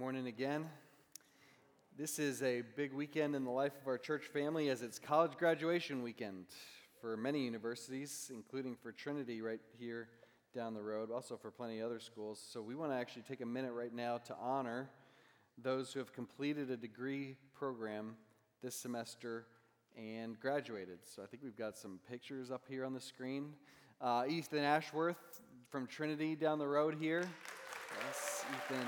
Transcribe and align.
Morning 0.00 0.28
again. 0.28 0.64
This 1.98 2.18
is 2.18 2.42
a 2.42 2.62
big 2.74 2.94
weekend 2.94 3.36
in 3.36 3.44
the 3.44 3.50
life 3.50 3.74
of 3.82 3.86
our 3.86 3.98
church 3.98 4.24
family 4.32 4.70
as 4.70 4.80
it's 4.80 4.98
college 4.98 5.32
graduation 5.36 6.02
weekend 6.02 6.46
for 7.02 7.18
many 7.18 7.44
universities, 7.44 8.30
including 8.32 8.76
for 8.76 8.92
Trinity 8.92 9.42
right 9.42 9.60
here 9.78 10.08
down 10.54 10.72
the 10.72 10.80
road, 10.80 11.10
also 11.10 11.36
for 11.36 11.50
plenty 11.50 11.80
of 11.80 11.84
other 11.84 12.00
schools. 12.00 12.42
So 12.50 12.62
we 12.62 12.74
want 12.74 12.92
to 12.92 12.96
actually 12.96 13.24
take 13.28 13.42
a 13.42 13.46
minute 13.46 13.74
right 13.74 13.92
now 13.92 14.16
to 14.16 14.34
honor 14.40 14.88
those 15.62 15.92
who 15.92 15.98
have 15.98 16.14
completed 16.14 16.70
a 16.70 16.78
degree 16.78 17.36
program 17.52 18.16
this 18.62 18.74
semester 18.74 19.44
and 19.98 20.40
graduated. 20.40 21.00
So 21.04 21.22
I 21.22 21.26
think 21.26 21.42
we've 21.42 21.58
got 21.58 21.76
some 21.76 22.00
pictures 22.08 22.50
up 22.50 22.62
here 22.66 22.86
on 22.86 22.94
the 22.94 23.02
screen. 23.02 23.52
Uh, 24.00 24.24
Ethan 24.26 24.64
Ashworth 24.64 25.42
from 25.68 25.86
Trinity 25.86 26.36
down 26.36 26.58
the 26.58 26.68
road 26.68 26.96
here. 26.98 27.28
Yes, 28.06 28.46
Ethan. 28.70 28.86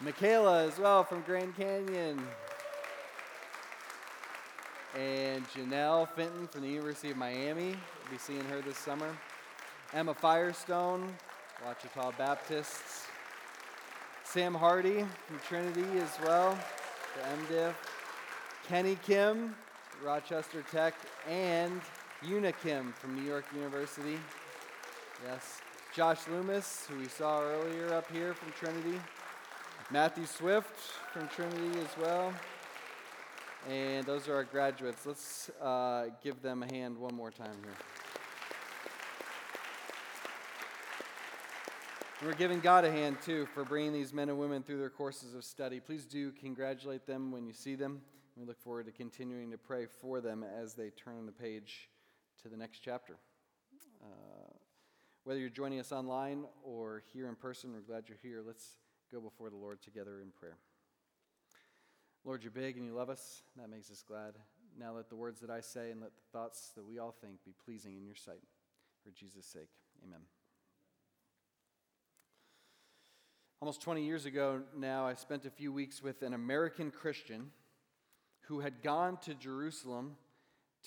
Michaela 0.00 0.64
as 0.66 0.78
well 0.78 1.04
from 1.04 1.22
Grand 1.22 1.56
Canyon. 1.56 2.20
And 4.98 5.44
Janelle 5.48 6.08
Fenton 6.08 6.48
from 6.48 6.62
the 6.62 6.68
University 6.68 7.10
of 7.10 7.16
Miami. 7.16 7.70
We'll 7.70 8.12
be 8.12 8.18
seeing 8.18 8.44
her 8.44 8.60
this 8.60 8.78
summer. 8.78 9.16
Emma 9.92 10.14
Firestone, 10.14 11.12
Ouachita 11.64 12.12
Baptists. 12.18 13.06
Sam 14.24 14.54
Hardy 14.54 15.04
from 15.26 15.38
Trinity 15.46 15.98
as 16.00 16.10
well, 16.24 16.58
the 17.14 17.54
MDiv. 17.54 17.74
Kenny 18.66 18.96
Kim, 19.04 19.54
Rochester 20.04 20.64
Tech, 20.72 20.94
and 21.28 21.80
Una 22.28 22.52
Kim 22.52 22.92
from 22.98 23.14
New 23.14 23.22
York 23.22 23.44
University. 23.54 24.18
Yes. 25.24 25.60
Josh 25.94 26.26
Loomis, 26.28 26.86
who 26.88 26.98
we 26.98 27.06
saw 27.06 27.40
earlier 27.40 27.94
up 27.94 28.10
here 28.10 28.34
from 28.34 28.50
Trinity. 28.58 28.98
Matthew 29.94 30.26
Swift 30.26 30.76
from 31.12 31.28
Trinity 31.28 31.78
as 31.78 31.96
well. 32.02 32.34
And 33.70 34.04
those 34.04 34.26
are 34.26 34.34
our 34.34 34.42
graduates. 34.42 35.06
Let's 35.06 35.50
uh, 35.62 36.06
give 36.20 36.42
them 36.42 36.64
a 36.64 36.74
hand 36.74 36.98
one 36.98 37.14
more 37.14 37.30
time 37.30 37.54
here. 37.62 37.76
We're 42.24 42.34
giving 42.34 42.58
God 42.58 42.84
a 42.84 42.90
hand 42.90 43.18
too 43.24 43.46
for 43.54 43.64
bringing 43.64 43.92
these 43.92 44.12
men 44.12 44.28
and 44.28 44.36
women 44.36 44.64
through 44.64 44.78
their 44.78 44.90
courses 44.90 45.32
of 45.32 45.44
study. 45.44 45.78
Please 45.78 46.06
do 46.06 46.32
congratulate 46.32 47.06
them 47.06 47.30
when 47.30 47.46
you 47.46 47.52
see 47.52 47.76
them. 47.76 48.00
We 48.36 48.44
look 48.44 48.60
forward 48.60 48.86
to 48.86 48.92
continuing 48.92 49.52
to 49.52 49.58
pray 49.58 49.86
for 49.86 50.20
them 50.20 50.42
as 50.42 50.74
they 50.74 50.90
turn 50.90 51.24
the 51.24 51.30
page 51.30 51.88
to 52.42 52.48
the 52.48 52.56
next 52.56 52.80
chapter. 52.80 53.14
Uh, 54.02 54.54
whether 55.22 55.38
you're 55.38 55.50
joining 55.50 55.78
us 55.78 55.92
online 55.92 56.46
or 56.64 57.04
here 57.12 57.28
in 57.28 57.36
person, 57.36 57.72
we're 57.72 57.78
glad 57.78 58.08
you're 58.08 58.18
here. 58.20 58.42
Let's 58.44 58.66
go 59.14 59.20
before 59.20 59.48
the 59.48 59.56
Lord 59.56 59.80
together 59.80 60.20
in 60.20 60.30
prayer. 60.30 60.56
Lord, 62.24 62.42
you're 62.42 62.50
big 62.50 62.76
and 62.76 62.84
you 62.84 62.94
love 62.94 63.10
us. 63.10 63.42
That 63.56 63.68
makes 63.68 63.90
us 63.90 64.02
glad. 64.02 64.34
Now 64.76 64.92
let 64.96 65.08
the 65.08 65.14
words 65.14 65.40
that 65.40 65.50
I 65.50 65.60
say 65.60 65.92
and 65.92 66.00
let 66.00 66.10
the 66.16 66.36
thoughts 66.36 66.72
that 66.74 66.84
we 66.84 66.98
all 66.98 67.14
think 67.20 67.44
be 67.44 67.54
pleasing 67.64 67.96
in 67.96 68.04
your 68.04 68.16
sight. 68.16 68.42
For 69.04 69.10
Jesus' 69.10 69.46
sake, 69.46 69.68
amen. 70.04 70.20
Almost 73.60 73.82
20 73.82 74.04
years 74.04 74.26
ago 74.26 74.62
now, 74.76 75.06
I 75.06 75.14
spent 75.14 75.46
a 75.46 75.50
few 75.50 75.72
weeks 75.72 76.02
with 76.02 76.22
an 76.22 76.34
American 76.34 76.90
Christian 76.90 77.50
who 78.48 78.60
had 78.60 78.82
gone 78.82 79.18
to 79.18 79.34
Jerusalem 79.34 80.16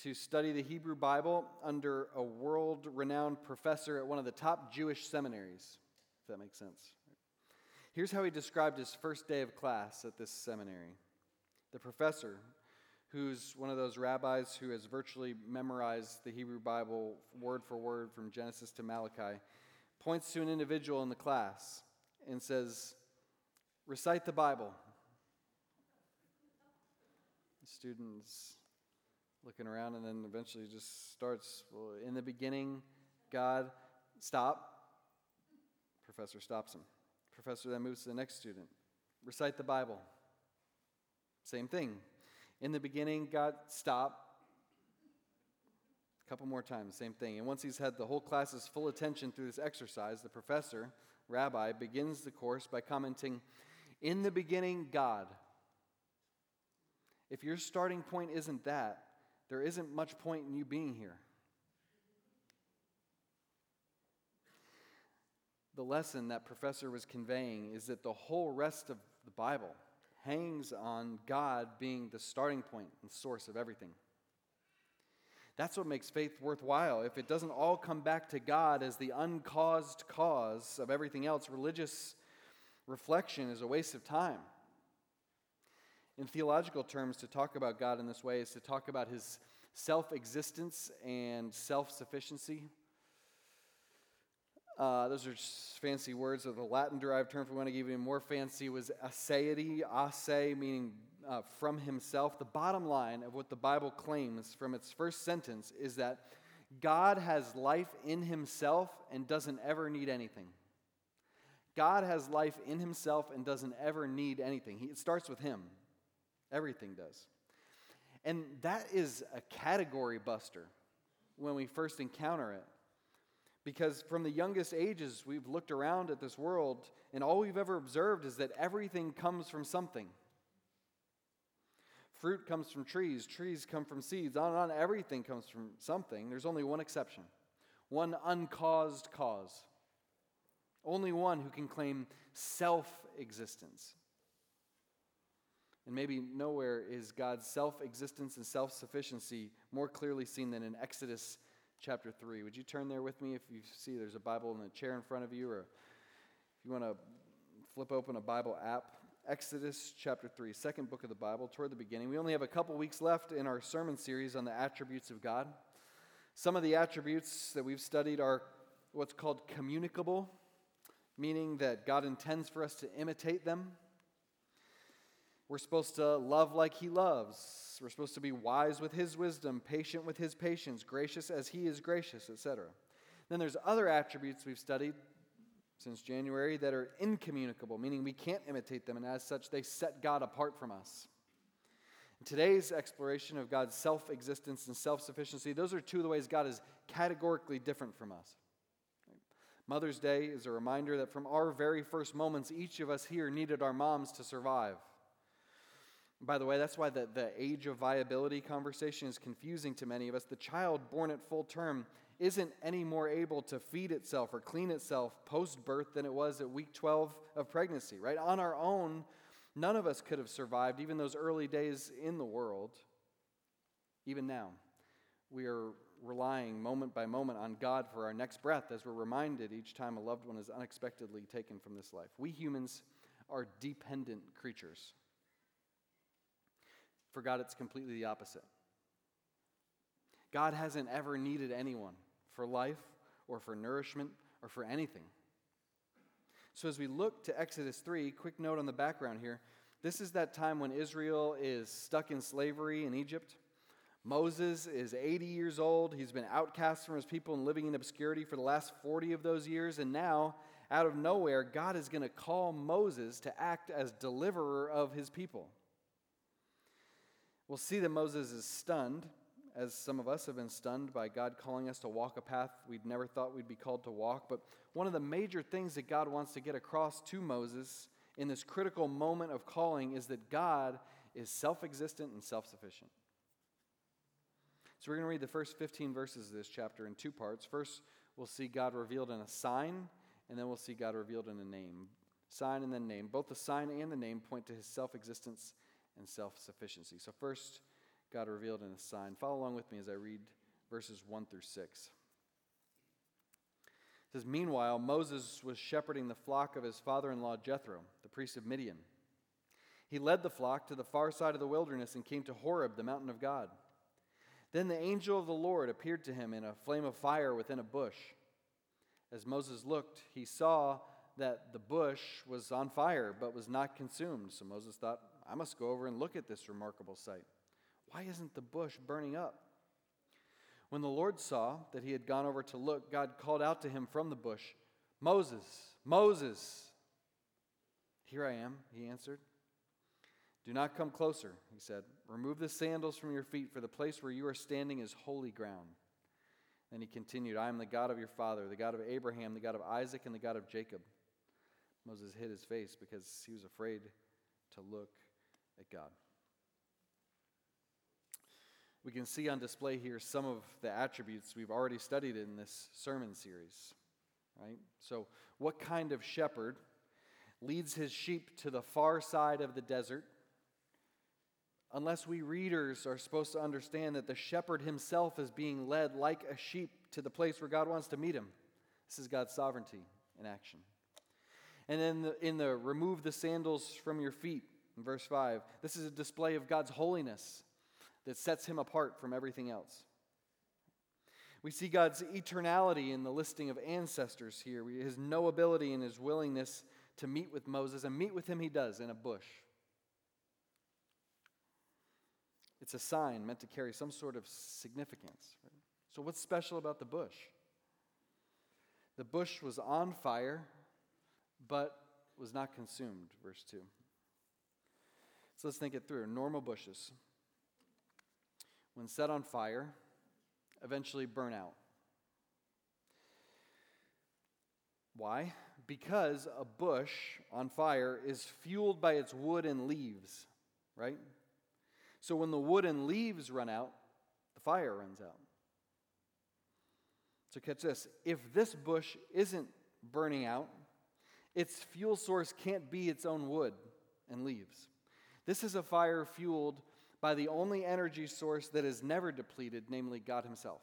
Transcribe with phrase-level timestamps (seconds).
[0.02, 4.72] to study the Hebrew Bible under a world renowned professor at one of the top
[4.72, 5.78] Jewish seminaries,
[6.22, 6.92] if that makes sense.
[7.98, 10.94] Here's how he described his first day of class at this seminary.
[11.72, 12.36] The professor,
[13.08, 18.12] who's one of those rabbis who has virtually memorized the Hebrew Bible word for word
[18.12, 19.40] from Genesis to Malachi,
[19.98, 21.82] points to an individual in the class
[22.30, 22.94] and says,
[23.88, 24.70] Recite the Bible.
[27.60, 28.58] The students
[29.44, 32.80] looking around and then eventually just starts, well, in the beginning,
[33.32, 33.72] God,
[34.20, 34.84] stop.
[36.04, 36.82] Professor stops him.
[37.42, 38.66] Professor then moves to the next student.
[39.24, 40.00] Recite the Bible.
[41.44, 41.98] Same thing.
[42.60, 44.24] In the beginning, God, stop.
[46.26, 47.38] A couple more times, same thing.
[47.38, 50.90] And once he's had the whole class's full attention through this exercise, the professor,
[51.28, 53.40] rabbi, begins the course by commenting,
[54.02, 55.28] In the beginning, God.
[57.30, 59.04] If your starting point isn't that,
[59.48, 61.14] there isn't much point in you being here.
[65.78, 69.76] The lesson that professor was conveying is that the whole rest of the Bible
[70.24, 73.90] hangs on God being the starting point and source of everything.
[75.56, 77.02] That's what makes faith worthwhile.
[77.02, 81.48] If it doesn't all come back to God as the uncaused cause of everything else,
[81.48, 82.16] religious
[82.88, 84.40] reflection is a waste of time.
[86.18, 89.38] In theological terms, to talk about God in this way is to talk about his
[89.74, 92.64] self existence and self sufficiency.
[94.78, 95.34] Uh, those are
[95.80, 97.42] fancy words of the Latin derived term.
[97.42, 100.92] If we want to give you more fancy, was aseity, ase, meaning
[101.28, 102.38] uh, from himself.
[102.38, 106.20] The bottom line of what the Bible claims from its first sentence is that
[106.80, 110.46] God has life in himself and doesn't ever need anything.
[111.76, 114.78] God has life in himself and doesn't ever need anything.
[114.78, 115.62] He, it starts with him.
[116.52, 117.26] Everything does.
[118.24, 120.66] And that is a category buster
[121.36, 122.64] when we first encounter it.
[123.64, 127.76] Because from the youngest ages, we've looked around at this world, and all we've ever
[127.76, 130.06] observed is that everything comes from something.
[132.20, 134.70] Fruit comes from trees, trees come from seeds, on and on.
[134.70, 136.30] Everything comes from something.
[136.30, 137.24] There's only one exception
[137.90, 139.64] one uncaused cause.
[140.84, 142.86] Only one who can claim self
[143.18, 143.94] existence.
[145.86, 150.76] And maybe nowhere is God's self existence and self sufficiency more clearly seen than in
[150.80, 151.38] Exodus
[151.80, 152.42] chapter 3.
[152.42, 154.94] Would you turn there with me if you see there's a Bible in the chair
[154.94, 155.66] in front of you, or if
[156.64, 156.96] you want to
[157.74, 158.84] flip open a Bible app?
[159.28, 162.08] Exodus chapter 3, second book of the Bible, toward the beginning.
[162.08, 165.20] We only have a couple weeks left in our sermon series on the attributes of
[165.20, 165.46] God.
[166.34, 168.42] Some of the attributes that we've studied are
[168.92, 170.30] what's called communicable,
[171.18, 173.72] meaning that God intends for us to imitate them.
[175.48, 177.78] We're supposed to love like he loves.
[177.80, 181.66] We're supposed to be wise with his wisdom, patient with his patience, gracious as he
[181.66, 182.64] is gracious, etc.
[183.28, 184.94] Then there's other attributes we've studied,
[185.78, 190.02] since January that are incommunicable, meaning we can't imitate them, and as such, they set
[190.02, 191.06] God apart from us.
[192.20, 196.08] In today's exploration of God's self existence and self sufficiency, those are two of the
[196.08, 198.34] ways God is categorically different from us.
[199.68, 203.30] Mother's Day is a reminder that from our very first moments, each of us here
[203.30, 204.76] needed our moms to survive.
[206.20, 210.08] By the way, that's why the, the age of viability conversation is confusing to many
[210.08, 210.24] of us.
[210.24, 211.86] The child born at full term
[212.18, 216.40] isn't any more able to feed itself or clean itself post birth than it was
[216.40, 218.18] at week 12 of pregnancy, right?
[218.18, 219.04] On our own,
[219.54, 222.72] none of us could have survived even those early days in the world.
[224.06, 224.48] Even now,
[225.30, 225.70] we are
[226.02, 229.96] relying moment by moment on God for our next breath as we're reminded each time
[229.96, 232.08] a loved one is unexpectedly taken from this life.
[232.18, 232.82] We humans
[233.30, 234.94] are dependent creatures.
[237.12, 238.44] For God, it's completely the opposite.
[240.32, 241.94] God hasn't ever needed anyone
[242.32, 242.78] for life
[243.26, 244.10] or for nourishment
[244.42, 245.04] or for anything.
[246.54, 249.40] So, as we look to Exodus 3, quick note on the background here.
[249.82, 253.36] This is that time when Israel is stuck in slavery in Egypt.
[254.04, 255.94] Moses is 80 years old.
[255.94, 259.22] He's been outcast from his people and living in obscurity for the last 40 of
[259.22, 259.78] those years.
[259.78, 260.34] And now,
[260.70, 265.10] out of nowhere, God is going to call Moses to act as deliverer of his
[265.10, 265.48] people.
[267.48, 269.06] We'll see that Moses is stunned,
[269.56, 272.50] as some of us have been stunned by God calling us to walk a path
[272.68, 274.28] we'd never thought we'd be called to walk.
[274.28, 274.40] But
[274.74, 278.44] one of the major things that God wants to get across to Moses in this
[278.44, 280.78] critical moment of calling is that God
[281.14, 282.90] is self existent and self sufficient.
[284.78, 287.44] So we're going to read the first 15 verses of this chapter in two parts.
[287.44, 287.80] First,
[288.16, 289.88] we'll see God revealed in a sign,
[290.28, 291.88] and then we'll see God revealed in a name.
[292.28, 293.08] Sign and then name.
[293.10, 295.54] Both the sign and the name point to his self existence
[295.98, 296.96] and self sufficiency.
[296.98, 297.60] So, first,
[298.12, 299.16] God revealed in a sign.
[299.18, 300.20] Follow along with me as I read
[300.70, 301.90] verses 1 through 6.
[303.64, 308.08] It says, Meanwhile, Moses was shepherding the flock of his father in law Jethro, the
[308.08, 308.78] priest of Midian.
[309.90, 312.76] He led the flock to the far side of the wilderness and came to Horeb,
[312.76, 313.48] the mountain of God.
[314.52, 317.58] Then the angel of the Lord appeared to him in a flame of fire within
[317.58, 317.96] a bush.
[319.12, 320.78] As Moses looked, he saw
[321.16, 324.32] that the bush was on fire but was not consumed.
[324.32, 327.24] So Moses thought, I must go over and look at this remarkable sight.
[327.90, 329.34] Why isn't the bush burning up?
[330.70, 333.68] When the Lord saw that he had gone over to look, God called out to
[333.68, 334.42] him from the bush,
[335.00, 335.44] Moses,
[335.84, 336.64] Moses.
[338.04, 339.20] Here I am, he answered.
[340.46, 341.82] Do not come closer, he said.
[342.06, 345.30] Remove the sandals from your feet, for the place where you are standing is holy
[345.30, 345.68] ground.
[346.70, 349.40] Then he continued, I am the God of your father, the God of Abraham, the
[349.40, 350.80] God of Isaac, and the God of Jacob.
[351.86, 353.80] Moses hid his face because he was afraid
[354.54, 354.90] to look
[355.58, 355.90] at God.
[358.84, 362.68] We can see on display here some of the attributes we've already studied in this
[362.72, 363.74] sermon series,
[364.40, 364.58] right?
[364.80, 365.06] So,
[365.38, 366.56] what kind of shepherd
[367.42, 370.04] leads his sheep to the far side of the desert?
[371.74, 376.22] Unless we readers are supposed to understand that the shepherd himself is being led like
[376.30, 378.28] a sheep to the place where God wants to meet him.
[378.88, 379.84] This is God's sovereignty
[380.18, 380.60] in action.
[381.68, 384.44] And then in the, in the remove the sandals from your feet,
[384.78, 385.42] in verse 5.
[385.60, 387.42] This is a display of God's holiness
[388.06, 389.84] that sets him apart from everything else.
[391.42, 396.64] We see God's eternality in the listing of ancestors here, his knowability and his willingness
[396.98, 399.26] to meet with Moses, and meet with him he does in a bush.
[402.60, 405.36] It's a sign meant to carry some sort of significance.
[405.94, 407.14] So, what's special about the bush?
[408.96, 410.44] The bush was on fire,
[411.46, 411.76] but
[412.18, 413.58] was not consumed, verse 2.
[415.38, 416.08] So let's think it through.
[416.08, 416.90] Normal bushes,
[418.74, 419.72] when set on fire,
[420.64, 421.52] eventually burn out.
[424.96, 425.32] Why?
[425.68, 426.90] Because a bush
[427.32, 430.26] on fire is fueled by its wood and leaves,
[430.76, 430.98] right?
[432.00, 433.70] So when the wood and leaves run out,
[434.34, 435.20] the fire runs out.
[437.30, 439.46] So catch this if this bush isn't
[439.92, 440.48] burning out,
[441.36, 443.52] its fuel source can't be its own wood
[444.10, 444.66] and leaves.
[445.28, 446.62] This is a fire fueled
[447.02, 450.62] by the only energy source that is never depleted, namely God Himself.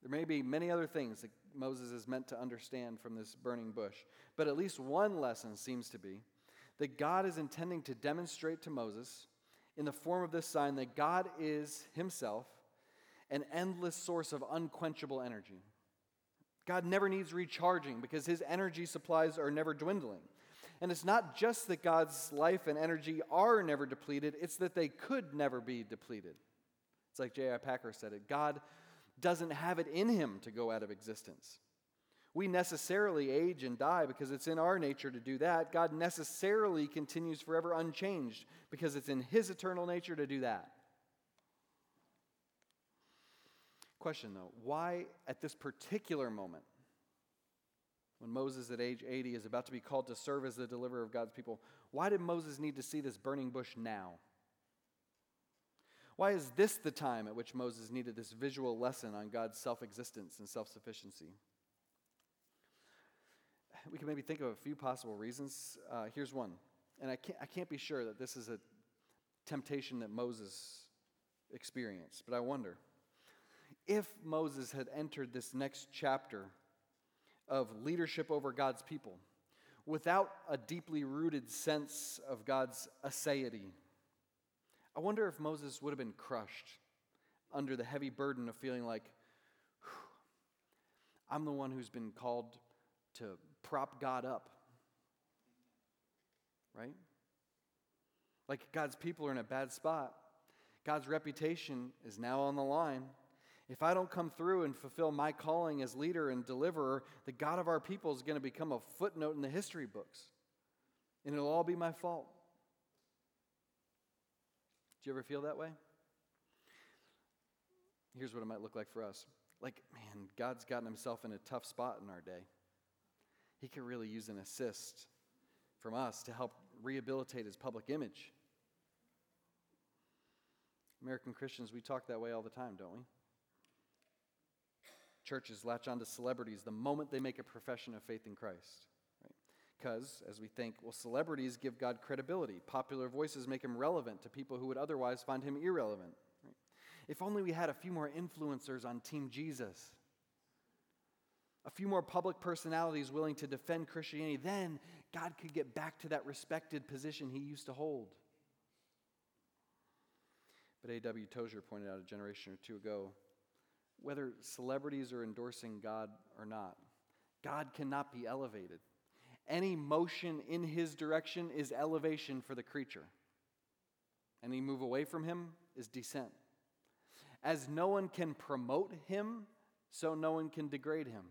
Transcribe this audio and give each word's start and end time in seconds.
There 0.00 0.10
may 0.16 0.24
be 0.24 0.40
many 0.40 0.70
other 0.70 0.86
things 0.86 1.22
that 1.22 1.32
Moses 1.56 1.90
is 1.90 2.06
meant 2.06 2.28
to 2.28 2.40
understand 2.40 3.00
from 3.00 3.16
this 3.16 3.34
burning 3.34 3.72
bush, 3.72 3.96
but 4.36 4.46
at 4.46 4.56
least 4.56 4.78
one 4.78 5.20
lesson 5.20 5.56
seems 5.56 5.88
to 5.88 5.98
be 5.98 6.20
that 6.78 6.98
God 6.98 7.26
is 7.26 7.36
intending 7.36 7.82
to 7.82 7.96
demonstrate 7.96 8.62
to 8.62 8.70
Moses, 8.70 9.26
in 9.76 9.84
the 9.84 9.92
form 9.92 10.22
of 10.22 10.30
this 10.30 10.46
sign, 10.46 10.76
that 10.76 10.94
God 10.94 11.26
is 11.40 11.88
Himself 11.94 12.46
an 13.28 13.44
endless 13.52 13.96
source 13.96 14.32
of 14.32 14.44
unquenchable 14.52 15.20
energy. 15.20 15.64
God 16.64 16.84
never 16.84 17.08
needs 17.08 17.32
recharging 17.32 18.00
because 18.00 18.24
His 18.24 18.40
energy 18.48 18.86
supplies 18.86 19.36
are 19.36 19.50
never 19.50 19.74
dwindling. 19.74 20.20
And 20.80 20.92
it's 20.92 21.04
not 21.04 21.36
just 21.36 21.68
that 21.68 21.82
God's 21.82 22.30
life 22.32 22.66
and 22.66 22.78
energy 22.78 23.20
are 23.30 23.62
never 23.62 23.86
depleted, 23.86 24.34
it's 24.40 24.56
that 24.56 24.74
they 24.74 24.88
could 24.88 25.34
never 25.34 25.60
be 25.60 25.82
depleted. 25.82 26.36
It's 27.10 27.18
like 27.18 27.34
J.I. 27.34 27.58
Packer 27.58 27.92
said 27.92 28.12
it 28.12 28.28
God 28.28 28.60
doesn't 29.20 29.50
have 29.50 29.78
it 29.78 29.88
in 29.88 30.08
him 30.08 30.38
to 30.42 30.50
go 30.50 30.70
out 30.70 30.82
of 30.82 30.90
existence. 30.90 31.58
We 32.34 32.46
necessarily 32.46 33.30
age 33.30 33.64
and 33.64 33.76
die 33.76 34.06
because 34.06 34.30
it's 34.30 34.46
in 34.46 34.60
our 34.60 34.78
nature 34.78 35.10
to 35.10 35.18
do 35.18 35.38
that. 35.38 35.72
God 35.72 35.92
necessarily 35.92 36.86
continues 36.86 37.40
forever 37.40 37.72
unchanged 37.72 38.44
because 38.70 38.94
it's 38.94 39.08
in 39.08 39.22
His 39.22 39.50
eternal 39.50 39.86
nature 39.86 40.14
to 40.14 40.26
do 40.26 40.40
that. 40.40 40.68
Question 43.98 44.34
though, 44.34 44.52
why 44.62 45.06
at 45.26 45.40
this 45.40 45.54
particular 45.54 46.30
moment, 46.30 46.62
when 48.18 48.30
Moses 48.30 48.70
at 48.70 48.80
age 48.80 49.04
80 49.08 49.34
is 49.34 49.46
about 49.46 49.66
to 49.66 49.72
be 49.72 49.80
called 49.80 50.06
to 50.08 50.16
serve 50.16 50.44
as 50.44 50.56
the 50.56 50.66
deliverer 50.66 51.02
of 51.02 51.12
God's 51.12 51.32
people, 51.32 51.60
why 51.90 52.08
did 52.08 52.20
Moses 52.20 52.58
need 52.58 52.76
to 52.76 52.82
see 52.82 53.00
this 53.00 53.16
burning 53.16 53.50
bush 53.50 53.70
now? 53.76 54.14
Why 56.16 56.32
is 56.32 56.50
this 56.56 56.74
the 56.76 56.90
time 56.90 57.28
at 57.28 57.36
which 57.36 57.54
Moses 57.54 57.92
needed 57.92 58.16
this 58.16 58.32
visual 58.32 58.76
lesson 58.76 59.14
on 59.14 59.28
God's 59.28 59.58
self 59.58 59.82
existence 59.82 60.40
and 60.40 60.48
self 60.48 60.68
sufficiency? 60.68 61.36
We 63.92 63.98
can 63.98 64.08
maybe 64.08 64.22
think 64.22 64.40
of 64.40 64.48
a 64.48 64.56
few 64.56 64.74
possible 64.74 65.16
reasons. 65.16 65.78
Uh, 65.90 66.06
here's 66.14 66.34
one, 66.34 66.50
and 67.00 67.10
I 67.10 67.16
can't, 67.16 67.38
I 67.40 67.46
can't 67.46 67.68
be 67.68 67.78
sure 67.78 68.04
that 68.04 68.18
this 68.18 68.36
is 68.36 68.48
a 68.48 68.58
temptation 69.46 70.00
that 70.00 70.10
Moses 70.10 70.86
experienced, 71.54 72.24
but 72.28 72.36
I 72.36 72.40
wonder 72.40 72.78
if 73.86 74.06
Moses 74.22 74.72
had 74.72 74.88
entered 74.94 75.32
this 75.32 75.54
next 75.54 75.88
chapter 75.92 76.46
of 77.48 77.68
leadership 77.84 78.30
over 78.30 78.52
God's 78.52 78.82
people 78.82 79.18
without 79.88 80.30
a 80.48 80.56
deeply 80.56 81.02
rooted 81.02 81.50
sense 81.50 82.20
of 82.28 82.44
God's 82.44 82.88
aseity, 83.04 83.72
I 84.94 85.00
wonder 85.00 85.26
if 85.26 85.40
Moses 85.40 85.80
would 85.80 85.90
have 85.90 85.98
been 85.98 86.12
crushed 86.12 86.68
under 87.52 87.74
the 87.74 87.84
heavy 87.84 88.10
burden 88.10 88.48
of 88.48 88.56
feeling 88.56 88.84
like, 88.84 89.04
I'm 91.30 91.44
the 91.44 91.52
one 91.52 91.70
who's 91.70 91.88
been 91.88 92.10
called 92.10 92.58
to 93.14 93.38
prop 93.62 94.00
God 94.00 94.24
up. 94.24 94.50
Right? 96.76 96.94
Like 98.46 98.66
God's 98.72 98.94
people 98.94 99.26
are 99.26 99.32
in 99.32 99.38
a 99.38 99.42
bad 99.42 99.72
spot. 99.72 100.14
God's 100.84 101.08
reputation 101.08 101.90
is 102.06 102.18
now 102.18 102.40
on 102.40 102.56
the 102.56 102.62
line. 102.62 103.04
If 103.68 103.82
I 103.82 103.92
don't 103.92 104.10
come 104.10 104.30
through 104.30 104.64
and 104.64 104.74
fulfill 104.74 105.12
my 105.12 105.30
calling 105.30 105.82
as 105.82 105.94
leader 105.94 106.30
and 106.30 106.44
deliverer, 106.44 107.04
the 107.26 107.32
God 107.32 107.58
of 107.58 107.68
our 107.68 107.80
people 107.80 108.14
is 108.14 108.22
going 108.22 108.36
to 108.36 108.40
become 108.40 108.72
a 108.72 108.80
footnote 108.98 109.36
in 109.36 109.42
the 109.42 109.48
history 109.48 109.86
books. 109.86 110.20
And 111.26 111.34
it'll 111.34 111.48
all 111.48 111.64
be 111.64 111.76
my 111.76 111.92
fault. 111.92 112.26
Do 115.02 115.10
you 115.10 115.12
ever 115.12 115.22
feel 115.22 115.42
that 115.42 115.58
way? 115.58 115.68
Here's 118.18 118.32
what 118.32 118.42
it 118.42 118.46
might 118.46 118.62
look 118.62 118.74
like 118.74 118.90
for 118.90 119.04
us. 119.04 119.26
Like, 119.60 119.82
man, 119.92 120.28
God's 120.38 120.64
gotten 120.64 120.86
himself 120.86 121.24
in 121.24 121.32
a 121.32 121.38
tough 121.38 121.66
spot 121.66 121.98
in 122.02 122.08
our 122.08 122.22
day. 122.22 122.46
He 123.60 123.68
could 123.68 123.82
really 123.82 124.08
use 124.08 124.28
an 124.28 124.38
assist 124.38 125.06
from 125.80 125.94
us 125.94 126.22
to 126.24 126.32
help 126.32 126.52
rehabilitate 126.82 127.44
his 127.44 127.56
public 127.56 127.90
image. 127.90 128.32
American 131.02 131.32
Christians, 131.32 131.72
we 131.72 131.80
talk 131.80 132.06
that 132.06 132.20
way 132.20 132.32
all 132.32 132.42
the 132.42 132.50
time, 132.50 132.74
don't 132.78 132.96
we? 132.96 133.02
Churches 135.28 135.64
latch 135.64 135.88
onto 135.88 136.04
celebrities 136.04 136.62
the 136.62 136.70
moment 136.70 137.10
they 137.10 137.20
make 137.20 137.38
a 137.38 137.44
profession 137.44 137.94
of 137.94 138.02
faith 138.02 138.26
in 138.26 138.34
Christ. 138.34 138.86
Because, 139.78 140.22
right? 140.22 140.30
as 140.30 140.40
we 140.40 140.48
think, 140.48 140.76
well, 140.82 140.92
celebrities 140.92 141.56
give 141.56 141.78
God 141.78 141.98
credibility. 142.00 142.60
Popular 142.66 143.08
voices 143.08 143.46
make 143.46 143.62
him 143.62 143.76
relevant 143.76 144.22
to 144.22 144.28
people 144.28 144.56
who 144.56 144.66
would 144.66 144.78
otherwise 144.78 145.22
find 145.22 145.44
him 145.44 145.56
irrelevant. 145.56 146.12
Right? 146.44 146.54
If 147.08 147.20
only 147.20 147.42
we 147.42 147.52
had 147.52 147.68
a 147.68 147.74
few 147.74 147.92
more 147.92 148.10
influencers 148.10 148.86
on 148.86 149.00
Team 149.00 149.28
Jesus, 149.30 149.90
a 151.66 151.70
few 151.70 151.86
more 151.86 152.02
public 152.02 152.40
personalities 152.40 153.12
willing 153.12 153.34
to 153.36 153.46
defend 153.46 153.88
Christianity, 153.88 154.38
then 154.38 154.78
God 155.12 155.34
could 155.38 155.52
get 155.52 155.74
back 155.74 155.98
to 156.00 156.08
that 156.08 156.24
respected 156.24 156.88
position 156.88 157.28
he 157.28 157.38
used 157.38 157.66
to 157.66 157.74
hold. 157.74 158.14
But 160.80 160.90
A.W. 160.92 161.26
Tozer 161.26 161.60
pointed 161.60 161.90
out 161.90 161.98
a 161.98 162.04
generation 162.04 162.54
or 162.54 162.56
two 162.64 162.76
ago 162.76 163.10
whether 164.02 164.32
celebrities 164.40 165.12
are 165.12 165.24
endorsing 165.24 165.80
God 165.82 166.10
or 166.38 166.46
not. 166.46 166.76
God 167.42 167.68
cannot 167.74 168.12
be 168.12 168.26
elevated. 168.26 168.80
Any 169.48 169.76
motion 169.76 170.40
in 170.48 170.62
his 170.62 170.94
direction 170.94 171.50
is 171.50 171.72
elevation 171.72 172.42
for 172.42 172.54
the 172.54 172.62
creature. 172.62 173.06
Any 174.44 174.60
move 174.60 174.82
away 174.82 175.04
from 175.04 175.24
him 175.24 175.50
is 175.76 175.88
descent. 175.88 176.30
As 177.42 177.68
no 177.68 177.88
one 177.88 178.08
can 178.08 178.34
promote 178.34 178.92
him, 179.06 179.44
so 179.90 180.14
no 180.14 180.32
one 180.32 180.50
can 180.50 180.68
degrade 180.68 181.06
him. 181.06 181.24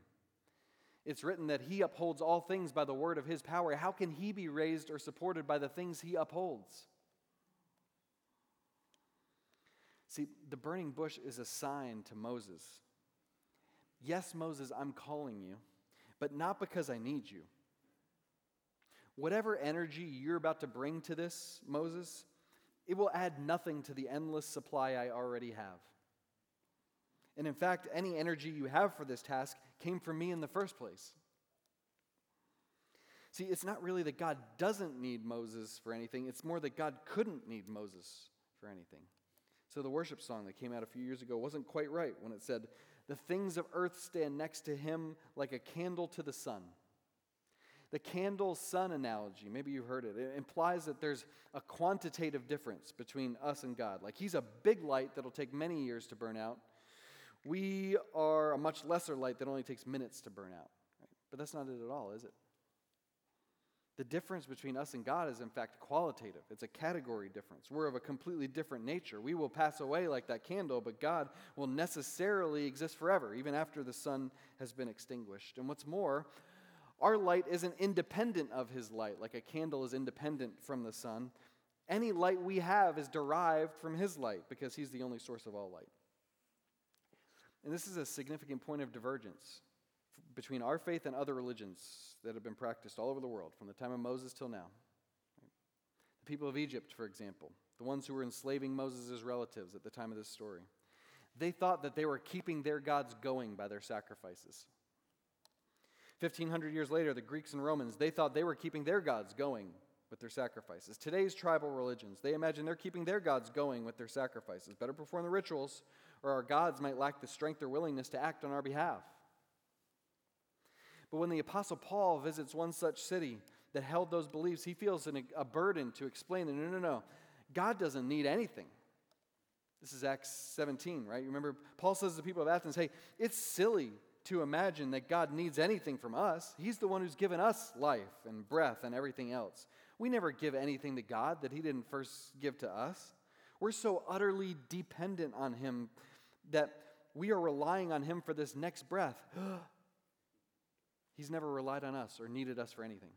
It's 1.06 1.24
written 1.24 1.48
that 1.48 1.62
he 1.62 1.82
upholds 1.82 2.22
all 2.22 2.42
things 2.42 2.72
by 2.72 2.86
the 2.86 2.94
word 2.94 3.18
of 3.18 3.26
his 3.26 3.42
power. 3.42 3.76
How 3.76 3.92
can 3.92 4.12
he 4.12 4.32
be 4.32 4.50
raised 4.50 4.90
or 4.90 5.00
supported 5.00 5.48
by 5.48 5.58
the 5.58 5.70
things 5.70 6.02
he 6.02 6.16
upholds? 6.16 6.88
See, 10.08 10.28
the 10.50 10.58
burning 10.58 10.92
bush 10.92 11.18
is 11.24 11.40
a 11.40 11.46
sign 11.46 12.04
to 12.10 12.16
Moses. 12.16 12.64
Yes, 14.02 14.34
Moses, 14.34 14.72
I'm 14.78 14.94
calling 14.94 15.42
you, 15.42 15.56
but 16.20 16.34
not 16.34 16.60
because 16.60 16.90
I 16.90 16.98
need 16.98 17.30
you. 17.30 17.42
Whatever 19.16 19.58
energy 19.58 20.04
you're 20.04 20.36
about 20.36 20.62
to 20.62 20.68
bring 20.68 21.02
to 21.02 21.16
this, 21.16 21.60
Moses, 21.68 22.26
it 22.86 22.96
will 22.96 23.10
add 23.14 23.40
nothing 23.40 23.82
to 23.84 23.94
the 23.94 24.08
endless 24.08 24.46
supply 24.46 24.92
I 24.92 25.10
already 25.10 25.52
have. 25.52 25.80
And 27.36 27.48
in 27.48 27.54
fact, 27.54 27.88
any 27.94 28.18
energy 28.18 28.50
you 28.50 28.66
have 28.66 28.96
for 28.96 29.06
this 29.06 29.22
task 29.22 29.58
came 29.80 30.00
from 30.00 30.18
me 30.18 30.32
in 30.32 30.42
the 30.42 30.48
first 30.48 30.78
place. 30.78 31.14
See, 33.32 33.44
it's 33.44 33.64
not 33.64 33.84
really 33.84 34.04
that 34.04 34.18
God 34.18 34.38
doesn't 34.58 35.00
need 35.00 35.24
Moses 35.26 35.80
for 35.84 35.94
anything, 35.94 36.28
it's 36.28 36.44
more 36.44 36.60
that 36.60 36.78
God 36.78 36.96
couldn't 37.06 37.48
need 37.48 37.68
Moses 37.68 38.30
for 38.60 38.68
anything. 38.68 39.02
So 39.74 39.82
the 39.82 39.90
worship 39.90 40.22
song 40.22 40.46
that 40.46 40.58
came 40.58 40.74
out 40.74 40.84
a 40.84 40.88
few 40.88 41.04
years 41.04 41.22
ago 41.22 41.38
wasn't 41.38 41.68
quite 41.68 41.92
right 41.92 42.14
when 42.22 42.32
it 42.32 42.42
said, 42.42 42.68
The 43.08 43.16
things 43.16 43.58
of 43.58 43.66
earth 43.74 44.00
stand 44.00 44.38
next 44.38 44.62
to 44.62 44.76
him 44.76 45.16
like 45.36 45.52
a 45.52 45.60
candle 45.60 46.08
to 46.10 46.24
the 46.24 46.34
sun. 46.34 46.62
The 47.92 48.00
candle 48.00 48.56
sun 48.56 48.92
analogy, 48.92 49.48
maybe 49.50 49.72
you've 49.72 49.88
heard 49.88 50.04
it, 50.04 50.18
it 50.18 50.34
implies 50.36 50.86
that 50.86 51.00
there's 51.00 51.26
a 51.54 51.62
quantitative 51.62 52.48
difference 52.48 52.92
between 52.92 53.38
us 53.42 53.64
and 53.64 53.78
God. 53.78 54.04
Like 54.04 54.18
he's 54.18 54.36
a 54.36 54.44
big 54.64 54.84
light 54.84 55.16
that'll 55.16 55.32
take 55.32 55.54
many 55.54 55.86
years 55.86 56.06
to 56.08 56.16
burn 56.16 56.36
out. 56.36 56.58
We 57.46 57.96
are 58.14 58.54
a 58.54 58.58
much 58.58 58.84
lesser 58.84 59.16
light 59.16 59.40
that 59.40 59.48
only 59.48 59.64
takes 59.64 59.88
minutes 59.88 60.20
to 60.22 60.30
burn 60.30 60.52
out. 60.52 60.70
Right? 61.00 61.10
But 61.30 61.40
that's 61.40 61.54
not 61.54 61.68
it 61.68 61.82
at 61.82 61.90
all, 61.90 62.12
is 62.12 62.26
it? 62.26 62.34
The 63.98 64.04
difference 64.04 64.46
between 64.46 64.78
us 64.78 64.94
and 64.94 65.04
God 65.04 65.28
is, 65.28 65.42
in 65.42 65.50
fact, 65.50 65.80
qualitative. 65.80 66.44
It's 66.52 66.62
a 66.62 66.68
category 66.68 67.30
difference. 67.30 67.72
We're 67.72 67.88
of 67.88 67.96
a 67.96 68.00
completely 68.00 68.48
different 68.48 68.86
nature. 68.86 69.20
We 69.20 69.34
will 69.34 69.50
pass 69.50 69.80
away 69.80 70.08
like 70.08 70.28
that 70.28 70.44
candle, 70.44 70.82
but 70.82 71.02
God 71.02 71.30
will 71.56 71.66
necessarily 71.66 72.66
exist 72.66 72.96
forever, 72.98 73.34
even 73.34 73.56
after 73.56 73.84
the 73.84 73.94
sun 73.94 74.32
has 74.60 74.72
been 74.72 74.88
extinguished. 74.88 75.58
And 75.58 75.68
what's 75.68 75.88
more, 75.88 76.28
our 77.02 77.18
light 77.18 77.46
isn't 77.50 77.74
independent 77.80 78.52
of 78.52 78.70
His 78.70 78.92
light, 78.92 79.20
like 79.20 79.34
a 79.34 79.42
candle 79.42 79.84
is 79.84 79.96
independent 79.96 80.62
from 80.62 80.84
the 80.84 80.94
sun. 80.94 81.32
Any 81.90 82.12
light 82.12 82.40
we 82.40 82.60
have 82.60 83.00
is 83.00 83.08
derived 83.08 83.74
from 83.82 83.98
His 83.98 84.16
light 84.16 84.44
because 84.48 84.76
He's 84.76 84.92
the 84.92 85.02
only 85.02 85.18
source 85.18 85.48
of 85.48 85.56
all 85.56 85.72
light. 85.72 85.90
And 87.66 87.74
this 87.74 87.88
is 87.88 87.98
a 87.98 88.06
significant 88.06 88.62
point 88.64 88.84
of 88.84 88.92
divergence 88.92 89.62
between 90.38 90.62
our 90.62 90.78
faith 90.78 91.08
and 91.08 91.16
other 91.16 91.34
religions 91.34 92.16
that 92.24 92.36
have 92.36 92.44
been 92.44 92.54
practiced 92.54 93.00
all 93.00 93.10
over 93.10 93.20
the 93.20 93.28
world 93.28 93.54
from 93.58 93.66
the 93.66 93.74
time 93.74 93.92
of 93.92 94.00
Moses 94.00 94.34
till 94.34 94.48
now. 94.48 94.68
The 96.20 96.28
people 96.28 96.48
of 96.48 96.56
Egypt, 96.56 96.94
for 96.96 97.06
example, 97.06 97.52
the 97.80 97.84
ones 97.84 98.06
who 98.06 98.14
were 98.14 98.22
enslaving 98.22 98.76
Moses' 98.76 99.24
relatives 99.24 99.74
at 99.74 99.84
the 99.84 99.90
time 99.90 100.12
of 100.12 100.18
this 100.18 100.30
story, 100.30 100.62
they 101.40 101.50
thought 101.50 101.82
that 101.82 101.96
they 101.96 102.06
were 102.06 102.20
keeping 102.20 102.62
their 102.62 102.80
gods 102.80 103.16
going 103.20 103.56
by 103.56 103.68
their 103.68 103.82
sacrifices. 103.82 104.68
1500 106.20 106.72
years 106.72 106.92
later, 106.92 107.16
the 107.16 107.22
Greeks 107.22 107.54
and 107.54 107.64
Romans, 107.64 107.96
they 107.96 108.12
thought 108.12 108.36
they 108.36 108.44
were 108.44 108.56
keeping 108.56 108.84
their 108.84 109.02
gods 109.02 109.34
going 109.34 109.70
with 110.12 110.20
their 110.20 110.30
sacrifices. 110.30 111.00
Today's 111.00 111.34
tribal 111.34 111.72
religions, 111.72 112.20
they 112.22 112.36
imagine 112.36 112.64
they're 112.64 112.76
keeping 112.76 113.06
their 113.06 113.20
gods 113.20 113.50
going 113.50 113.86
with 113.86 113.98
their 113.98 114.08
sacrifices. 114.08 114.76
Better 114.76 114.94
perform 114.94 115.24
the 115.24 115.32
rituals, 115.32 115.82
or 116.22 116.32
our 116.32 116.44
gods 116.44 116.80
might 116.80 116.98
lack 116.98 117.22
the 117.22 117.28
strength 117.28 117.64
or 117.64 117.70
willingness 117.70 118.10
to 118.10 118.24
act 118.24 118.44
on 118.44 118.52
our 118.52 118.62
behalf. 118.62 119.02
But 121.12 121.18
when 121.18 121.30
the 121.30 121.40
Apostle 121.40 121.78
Paul 121.78 122.20
visits 122.20 122.54
one 122.54 122.74
such 122.74 123.02
city 123.02 123.40
that 123.74 123.84
held 123.84 124.12
those 124.12 124.28
beliefs, 124.28 124.64
he 124.64 124.74
feels 124.74 125.08
an, 125.08 125.24
a 125.36 125.46
burden 125.46 125.92
to 125.94 126.06
explain 126.06 126.48
that 126.48 126.54
no, 126.54 126.70
no, 126.70 126.80
no, 126.80 127.04
God 127.54 127.80
doesn't 127.80 128.08
need 128.08 128.26
anything. 128.26 128.66
This 129.82 129.94
is 129.94 130.04
Acts 130.04 130.30
17, 130.56 131.06
right? 131.06 131.22
You 131.22 131.28
remember, 131.28 131.56
Paul 131.78 131.96
says 131.96 132.12
to 132.14 132.18
the 132.18 132.24
people 132.24 132.42
of 132.42 132.48
Athens, 132.48 132.76
hey, 132.76 132.90
it's 133.20 133.38
silly 133.38 133.92
to 134.26 134.42
imagine 134.42 134.92
that 134.92 135.08
God 135.08 135.32
needs 135.32 135.60
anything 135.60 135.98
from 135.98 136.14
us. 136.14 136.54
He's 136.58 136.78
the 136.78 136.88
one 136.88 137.02
who's 137.02 137.16
given 137.16 137.40
us 137.40 137.72
life 137.78 138.02
and 138.28 138.48
breath 138.50 138.84
and 138.84 138.94
everything 138.94 139.32
else. 139.32 139.68
We 140.00 140.10
never 140.10 140.32
give 140.32 140.56
anything 140.56 140.96
to 140.98 141.02
God 141.02 141.42
that 141.44 141.52
He 141.52 141.62
didn't 141.62 141.90
first 141.90 142.12
give 142.42 142.58
to 142.60 142.70
us. 142.70 143.14
We're 143.60 143.72
so 143.72 144.04
utterly 144.08 144.56
dependent 144.70 145.34
on 145.36 145.54
Him 145.54 145.90
that 146.52 146.72
we 147.16 147.32
are 147.32 147.40
relying 147.40 147.92
on 147.92 148.04
Him 148.04 148.22
for 148.22 148.34
this 148.34 148.56
next 148.56 148.90
breath. 148.90 149.16
He's 151.18 151.32
never 151.32 151.52
relied 151.52 151.84
on 151.84 151.96
us 151.96 152.20
or 152.22 152.30
needed 152.30 152.60
us 152.60 152.72
for 152.72 152.84
anything. 152.84 153.10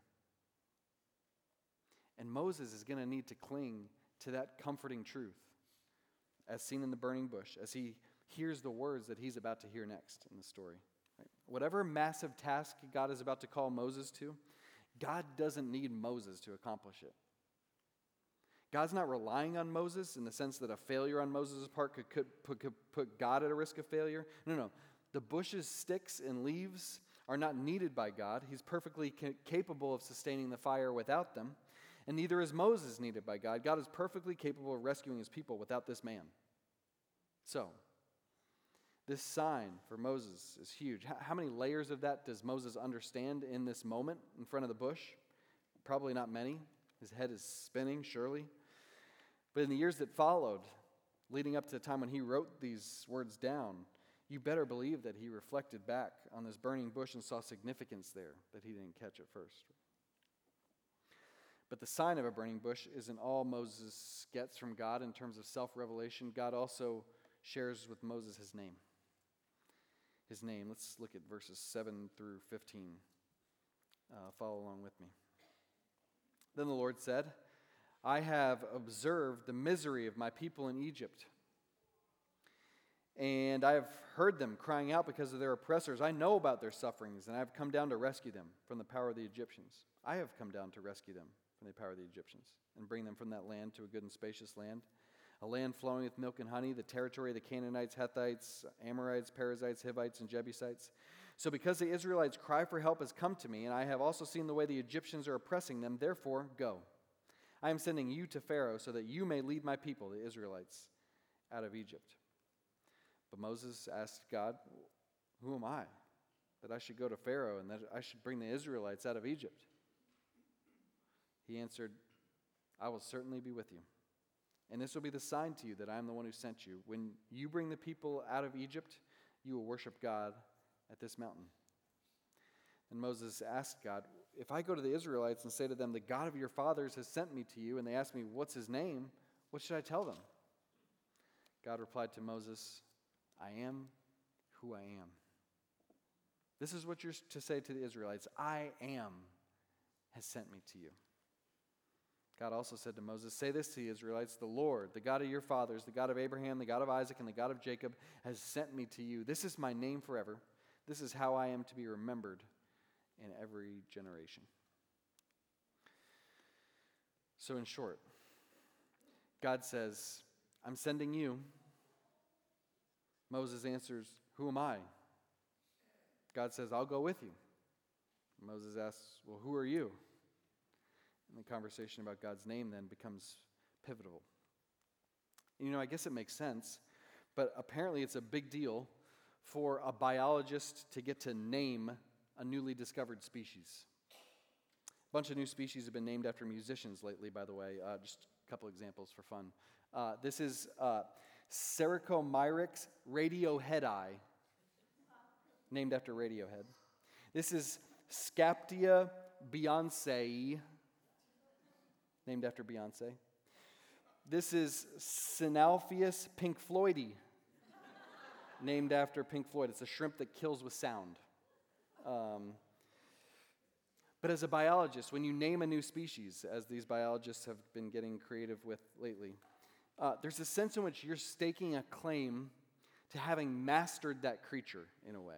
And 2.19 2.31
Moses 2.31 2.73
is 2.73 2.83
going 2.83 2.99
to 2.99 3.07
need 3.07 3.27
to 3.29 3.35
cling 3.35 3.85
to 4.21 4.31
that 4.33 4.59
comforting 4.63 5.05
truth, 5.05 5.37
as 6.49 6.63
seen 6.63 6.83
in 6.83 6.91
the 6.91 6.97
burning 6.97 7.29
bush, 7.29 7.59
as 7.63 7.73
he 7.73 7.95
hears 8.27 8.63
the 8.63 8.71
words 8.71 9.07
that 9.07 9.19
he's 9.19 9.37
about 9.37 9.61
to 9.61 9.67
hear 9.67 9.87
next 9.87 10.25
in 10.31 10.39
the 10.39 10.43
story. 10.43 10.77
Right? 11.19 11.29
Whatever 11.47 11.85
massive 11.85 12.37
task 12.37 12.77
God 12.93 13.11
is 13.11 13.21
about 13.21 13.41
to 13.43 13.47
call 13.47 13.71
Moses 13.71 14.11
to, 14.13 14.35
God 14.99 15.25
doesn't 15.37 15.71
need 15.71 15.93
Moses 15.93 16.41
to 16.41 16.53
accomplish 16.53 17.03
it. 17.03 17.13
God's 18.73 18.93
not 18.93 19.09
relying 19.09 19.57
on 19.57 19.71
Moses 19.71 20.17
in 20.17 20.25
the 20.25 20.31
sense 20.31 20.59
that 20.59 20.71
a 20.71 20.77
failure 20.77 21.21
on 21.21 21.31
Moses' 21.31 21.67
part 21.69 21.93
could, 21.93 22.09
could, 22.09 22.27
put, 22.45 22.61
could 22.61 22.75
put 22.93 23.19
God 23.19 23.43
at 23.43 23.51
a 23.51 23.55
risk 23.55 23.79
of 23.79 23.87
failure. 23.87 24.27
No, 24.47 24.55
no. 24.55 24.71
The 25.13 25.21
bushes, 25.21 25.67
sticks, 25.67 26.21
and 26.25 26.45
leaves 26.45 27.01
are 27.31 27.37
not 27.37 27.57
needed 27.57 27.95
by 27.95 28.11
God. 28.11 28.43
He's 28.51 28.61
perfectly 28.61 29.11
ca- 29.13 29.35
capable 29.45 29.95
of 29.95 30.03
sustaining 30.03 30.51
the 30.51 30.57
fire 30.57 30.93
without 30.93 31.37
them. 31.37 31.55
And 32.09 32.17
neither 32.17 32.41
is 32.41 32.53
Moses 32.53 32.99
needed 32.99 33.25
by 33.25 33.39
God. 33.39 33.63
God 33.63 33.79
is 33.79 33.87
perfectly 33.87 34.35
capable 34.35 34.75
of 34.75 34.83
rescuing 34.83 35.21
his 35.21 35.29
people 35.29 35.57
without 35.57 35.87
this 35.87 36.03
man. 36.03 36.23
So, 37.45 37.69
this 39.07 39.23
sign 39.23 39.75
for 39.89 39.97
Moses 39.97 40.59
is 40.61 40.73
huge. 40.73 41.07
How 41.21 41.35
many 41.37 41.51
layers 41.51 41.93
of 41.93 42.01
that 42.01 42.27
does 42.27 42.43
Moses 42.43 42.77
understand 42.77 43.45
in 43.45 43.65
this 43.65 43.85
moment 43.85 44.19
in 44.37 44.45
front 44.45 44.65
of 44.65 44.69
the 44.69 44.75
bush? 44.75 45.01
Probably 45.85 46.13
not 46.13 46.33
many. 46.33 46.59
His 47.01 47.13
head 47.13 47.31
is 47.31 47.43
spinning, 47.43 48.03
surely. 48.03 48.45
But 49.55 49.63
in 49.63 49.71
the 49.71 49.77
years 49.77 49.97
that 49.97 50.11
followed, 50.11 50.63
leading 51.31 51.55
up 51.55 51.67
to 51.67 51.73
the 51.73 51.79
time 51.79 52.01
when 52.01 52.11
he 52.11 52.21
wrote 52.21 52.61
these 52.61 53.07
words 53.09 53.37
down, 53.37 53.77
you 54.31 54.39
better 54.39 54.65
believe 54.65 55.03
that 55.03 55.17
he 55.21 55.29
reflected 55.29 55.87
back 55.87 56.13
on 56.33 56.45
this 56.45 56.57
burning 56.57 56.91
bush 56.91 57.15
and 57.15 57.23
saw 57.23 57.41
significance 57.41 58.11
there 58.15 58.35
that 58.55 58.63
he 58.65 58.71
didn't 58.71 58.99
catch 58.99 59.19
at 59.19 59.27
first. 59.33 59.65
But 61.69 61.81
the 61.81 61.87
sign 61.87 62.19
of 62.19 62.25
a 62.25 62.31
burning 62.31 62.59
bush 62.59 62.87
isn't 62.97 63.19
all 63.19 63.45
Moses 63.45 64.27
gets 64.33 64.57
from 64.57 64.75
God 64.75 65.03
in 65.03 65.13
terms 65.13 65.37
of 65.37 65.47
self 65.47 65.77
revelation. 65.77 66.33
God 66.35 66.55
also 66.55 67.05
shares 67.43 67.87
with 67.89 68.03
Moses 68.03 68.37
his 68.37 68.55
name. 68.55 68.75
His 70.29 70.43
name. 70.43 70.67
Let's 70.69 70.97
look 70.99 71.15
at 71.15 71.23
verses 71.29 71.59
7 71.59 72.11
through 72.17 72.39
15. 72.51 72.95
Uh, 74.13 74.17
follow 74.39 74.59
along 74.59 74.83
with 74.83 74.99
me. 75.01 75.09
Then 76.57 76.67
the 76.67 76.75
Lord 76.75 77.01
said, 77.01 77.27
I 78.05 78.21
have 78.21 78.65
observed 78.75 79.47
the 79.47 79.53
misery 79.53 80.07
of 80.07 80.17
my 80.17 80.31
people 80.31 80.69
in 80.69 80.81
Egypt. 80.83 81.27
And 83.19 83.65
I 83.65 83.73
have 83.73 83.89
heard 84.17 84.39
them 84.39 84.57
crying 84.59 84.93
out 84.93 85.07
because 85.07 85.33
of 85.33 85.41
their 85.41 85.53
oppressors. 85.53 86.01
I 86.01 86.11
know 86.11 86.37
about 86.37 86.61
their 86.61 86.71
sufferings, 86.71 87.27
and 87.27 87.37
I 87.37 87.39
have 87.39 87.53
come 87.53 87.71
down 87.71 87.91
to 87.91 87.97
rescue 87.97 88.33
them 88.33 88.47
from 88.67 88.79
the 88.79 88.85
power 88.85 89.11
of 89.11 89.17
the 89.17 89.25
Egyptians. 89.25 89.85
I 90.05 90.17
have 90.17 90.37
come 90.39 90.51
down 90.51 90.71
to 90.73 90.81
rescue 90.81 91.15
them 91.15 91.27
from 91.59 91.69
the 91.69 91.75
power 91.75 91.91
of 91.91 91.99
the 91.99 92.05
Egyptians 92.05 92.47
and 92.77 92.89
bring 92.89 93.05
them 93.05 93.15
from 93.15 93.31
that 93.31 93.47
land 93.47 93.75
to 93.75 93.85
a 93.85 93.87
good 93.87 94.03
and 94.03 94.11
spacious 94.11 94.57
land, 94.57 94.83
a 95.43 95.47
land 95.47 95.75
flowing 95.77 96.05
with 96.05 96.19
milk 96.19 96.41
and 96.41 96.49
honey, 96.49 96.73
the 96.73 96.83
territory 96.83 97.31
of 97.31 97.35
the 97.35 97.41
Canaanites, 97.41 97.95
Hethites, 97.95 98.65
Amorites, 98.85 99.31
Perizzites, 99.31 99.83
Hivites, 99.83 100.21
and 100.21 100.29
Jebusites. 100.29 100.91
So, 101.37 101.51
because 101.51 101.79
the 101.79 101.91
Israelites' 101.91 102.37
cry 102.37 102.65
for 102.65 102.81
help 102.81 103.01
has 103.01 103.13
come 103.13 103.35
to 103.37 103.49
me, 103.49 103.65
and 103.65 103.73
I 103.73 103.85
have 103.85 104.01
also 104.01 104.25
seen 104.25 104.47
the 104.47 104.55
way 104.55 104.67
the 104.67 104.79
Egyptians 104.79 105.27
are 105.27 105.35
oppressing 105.35 105.81
them, 105.81 105.97
therefore 105.99 106.49
go. 106.59 106.81
I 107.63 107.71
am 107.71 107.79
sending 107.79 108.11
you 108.11 108.27
to 108.29 108.41
Pharaoh 108.41 108.79
so 108.79 108.93
that 108.93 109.05
you 109.05 109.25
may 109.25 109.41
lead 109.41 109.65
my 109.65 109.77
people, 109.77 110.11
the 110.11 110.25
Israelites, 110.25 110.89
out 111.53 111.65
of 111.65 111.75
Egypt. 111.75 112.17
But 113.31 113.41
Moses 113.41 113.89
asked 113.93 114.23
God, 114.31 114.57
Who 115.43 115.55
am 115.55 115.65
I 115.65 115.83
that 116.63 116.73
I 116.73 116.79
should 116.79 116.99
go 116.99 117.09
to 117.09 117.17
Pharaoh 117.17 117.59
and 117.59 117.71
that 117.71 117.81
I 117.95 118.01
should 118.01 118.23
bring 118.23 118.39
the 118.39 118.51
Israelites 118.51 119.07
out 119.07 119.17
of 119.17 119.27
Egypt? 119.27 119.67
He 121.47 121.59
answered, 121.59 121.93
I 122.81 122.89
will 122.89 123.01
certainly 123.01 123.41
be 123.41 123.53
with 123.53 123.73
you. 123.73 123.79
And 124.71 124.81
this 124.81 124.95
will 124.95 125.03
be 125.03 125.11
the 125.11 125.21
sign 125.21 125.55
to 125.55 125.67
you 125.67 125.75
that 125.77 125.89
I 125.89 125.99
am 125.99 126.07
the 126.07 126.13
one 126.13 126.25
who 126.25 126.33
sent 126.33 126.67
you. 126.67 126.79
When 126.87 127.11
you 127.31 127.49
bring 127.49 127.71
the 127.71 127.77
people 127.77 128.23
out 128.31 128.45
of 128.45 128.55
Egypt, 128.55 129.01
you 129.45 129.57
will 129.57 129.65
worship 129.65 130.01
God 130.01 130.35
at 130.91 131.01
this 131.01 131.19
mountain. 131.19 131.45
And 132.91 133.01
Moses 133.01 133.43
asked 133.43 133.83
God, 133.83 134.05
if 134.39 134.51
I 134.51 134.63
go 134.63 134.75
to 134.75 134.83
the 134.83 134.95
Israelites 134.95 135.45
and 135.45 135.53
say 135.53 135.67
to 135.67 135.75
them, 135.75 135.93
The 135.93 136.01
God 136.01 136.29
of 136.29 136.37
your 136.37 136.49
fathers 136.49 136.95
has 136.95 137.07
sent 137.09 137.35
me 137.35 137.45
to 137.55 137.61
you, 137.61 137.79
and 137.79 137.87
they 137.87 137.95
ask 137.95 138.15
me, 138.15 138.23
What's 138.23 138.55
his 138.55 138.69
name? 138.69 139.11
What 139.51 139.63
should 139.63 139.77
I 139.77 139.81
tell 139.81 140.05
them? 140.05 140.17
God 141.65 141.81
replied 141.81 142.13
to 142.15 142.21
Moses, 142.21 142.83
I 143.41 143.61
am 143.61 143.87
who 144.61 144.75
I 144.75 144.83
am. 144.83 145.09
This 146.61 146.73
is 146.73 146.87
what 146.87 147.03
you're 147.03 147.15
to 147.31 147.41
say 147.41 147.61
to 147.61 147.73
the 147.73 147.83
Israelites 147.83 148.29
I 148.39 148.71
am 148.83 149.13
has 150.13 150.25
sent 150.25 150.53
me 150.53 150.59
to 150.73 150.79
you. 150.79 150.91
God 152.39 152.55
also 152.55 152.75
said 152.75 152.97
to 152.97 153.03
Moses, 153.03 153.35
Say 153.35 153.51
this 153.51 153.69
to 153.69 153.77
the 153.77 153.89
Israelites 153.89 154.37
The 154.37 154.47
Lord, 154.47 154.91
the 154.95 155.01
God 155.01 155.23
of 155.23 155.29
your 155.29 155.43
fathers, 155.43 155.85
the 155.85 155.91
God 155.91 156.11
of 156.11 156.19
Abraham, 156.19 156.59
the 156.59 156.65
God 156.65 156.83
of 156.83 156.89
Isaac, 156.89 157.17
and 157.19 157.29
the 157.29 157.33
God 157.33 157.51
of 157.51 157.61
Jacob, 157.61 157.93
has 158.25 158.41
sent 158.41 158.75
me 158.75 158.87
to 158.97 159.03
you. 159.03 159.25
This 159.25 159.45
is 159.45 159.59
my 159.59 159.73
name 159.73 160.01
forever. 160.01 160.39
This 160.89 161.03
is 161.03 161.13
how 161.13 161.35
I 161.35 161.49
am 161.49 161.65
to 161.65 161.75
be 161.75 161.87
remembered 161.87 162.43
in 163.23 163.31
every 163.41 163.83
generation. 163.91 164.43
So, 167.39 167.59
in 167.59 167.65
short, 167.65 167.99
God 169.43 169.65
says, 169.65 170.23
I'm 170.65 170.77
sending 170.77 171.15
you. 171.15 171.39
Moses 173.31 173.65
answers, 173.65 174.07
Who 174.35 174.49
am 174.49 174.59
I? 174.59 174.77
God 176.35 176.53
says, 176.53 176.73
I'll 176.73 176.87
go 176.87 177.01
with 177.01 177.23
you. 177.23 177.31
Moses 178.45 178.77
asks, 178.81 179.21
Well, 179.27 179.41
who 179.43 179.55
are 179.55 179.65
you? 179.65 179.93
And 181.29 181.39
the 181.39 181.49
conversation 181.49 182.03
about 182.03 182.21
God's 182.21 182.47
name 182.47 182.71
then 182.71 182.87
becomes 182.87 183.37
pivotal. 183.87 184.23
You 185.59 185.71
know, 185.71 185.81
I 185.81 185.87
guess 185.87 186.07
it 186.07 186.13
makes 186.13 186.35
sense, 186.35 186.81
but 187.37 187.53
apparently 187.57 188.03
it's 188.03 188.17
a 188.17 188.21
big 188.21 188.51
deal 188.51 188.89
for 189.45 189.81
a 189.85 189.93
biologist 189.93 190.91
to 190.93 191.03
get 191.03 191.21
to 191.21 191.35
name 191.35 191.91
a 192.39 192.45
newly 192.45 192.75
discovered 192.75 193.23
species. 193.23 193.85
A 194.89 195.13
bunch 195.13 195.31
of 195.31 195.37
new 195.37 195.47
species 195.47 195.85
have 195.85 195.95
been 195.95 196.05
named 196.05 196.25
after 196.25 196.45
musicians 196.45 197.03
lately, 197.03 197.31
by 197.31 197.45
the 197.45 197.53
way. 197.53 197.77
Uh, 197.85 197.99
just 198.03 198.27
a 198.47 198.51
couple 198.51 198.69
examples 198.69 199.13
for 199.15 199.23
fun. 199.23 199.47
Uh, 199.93 200.15
this 200.23 200.41
is 200.41 200.69
uh, 200.79 201.03
Sericomyrmex 201.51 202.87
radioheadi, 203.11 204.07
named 205.71 205.93
after 205.93 206.15
Radiohead. 206.15 206.65
This 207.33 207.53
is 207.53 207.79
Scaptia 208.11 209.11
Beyonce, 209.51 210.61
named 212.27 212.45
after 212.45 212.63
Beyonce. 212.63 213.13
This 214.29 214.53
is 214.53 214.87
Synalpheus 214.97 216.29
pink 216.37 216.57
Floydi, 216.69 217.15
named 218.63 218.93
after 218.93 219.25
Pink 219.25 219.51
Floyd. 219.51 219.71
It's 219.71 219.83
a 219.83 219.87
shrimp 219.87 220.19
that 220.19 220.35
kills 220.35 220.63
with 220.63 220.73
sound. 220.73 221.17
Um, 222.07 222.53
but 224.23 224.31
as 224.31 224.43
a 224.43 224.49
biologist, 224.49 225.13
when 225.13 225.25
you 225.25 225.33
name 225.33 225.63
a 225.63 225.67
new 225.67 225.83
species, 225.83 226.45
as 226.51 226.67
these 226.67 226.85
biologists 226.85 227.47
have 227.47 227.57
been 227.75 227.91
getting 227.91 228.19
creative 228.19 228.65
with 228.65 228.81
lately, 229.01 229.37
uh, 230.01 230.15
there's 230.23 230.41
a 230.41 230.45
sense 230.45 230.77
in 230.77 230.83
which 230.83 231.05
you're 231.05 231.17
staking 231.17 231.77
a 231.77 231.83
claim 231.83 232.51
to 233.13 233.19
having 233.19 233.65
mastered 233.65 234.23
that 234.23 234.43
creature 234.43 234.87
in 235.09 235.15
a 235.15 235.21
way. 235.21 235.35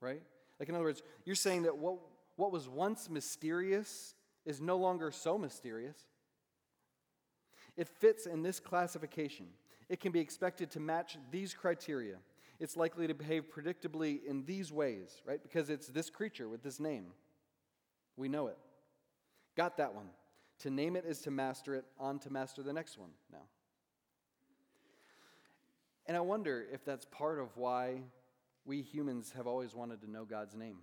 Right? 0.00 0.22
Like, 0.58 0.68
in 0.68 0.74
other 0.74 0.84
words, 0.84 1.02
you're 1.24 1.36
saying 1.36 1.62
that 1.62 1.76
what, 1.76 1.98
what 2.36 2.52
was 2.52 2.68
once 2.68 3.08
mysterious 3.08 4.14
is 4.44 4.60
no 4.60 4.76
longer 4.76 5.10
so 5.10 5.38
mysterious. 5.38 5.96
It 7.76 7.88
fits 7.88 8.26
in 8.26 8.42
this 8.42 8.60
classification. 8.60 9.46
It 9.88 10.00
can 10.00 10.12
be 10.12 10.20
expected 10.20 10.70
to 10.72 10.80
match 10.80 11.16
these 11.30 11.54
criteria 11.54 12.16
it's 12.60 12.76
likely 12.76 13.06
to 13.06 13.14
behave 13.14 13.44
predictably 13.50 14.22
in 14.24 14.44
these 14.44 14.70
ways, 14.70 15.22
right? 15.24 15.42
Because 15.42 15.70
it's 15.70 15.88
this 15.88 16.10
creature 16.10 16.46
with 16.46 16.62
this 16.62 16.78
name. 16.78 17.06
We 18.16 18.28
know 18.28 18.48
it. 18.48 18.58
Got 19.56 19.78
that 19.78 19.94
one. 19.94 20.10
To 20.60 20.70
name 20.70 20.94
it 20.96 21.04
is 21.06 21.20
to 21.22 21.30
master 21.30 21.74
it, 21.74 21.84
on 21.98 22.18
to 22.20 22.30
master 22.30 22.62
the 22.62 22.72
next 22.72 22.98
one 22.98 23.10
now. 23.32 23.44
And 26.06 26.16
I 26.16 26.20
wonder 26.20 26.66
if 26.72 26.84
that's 26.84 27.06
part 27.06 27.38
of 27.38 27.56
why 27.56 28.02
we 28.64 28.82
humans 28.82 29.32
have 29.36 29.46
always 29.46 29.74
wanted 29.74 30.02
to 30.02 30.10
know 30.10 30.24
God's 30.24 30.54
name. 30.54 30.78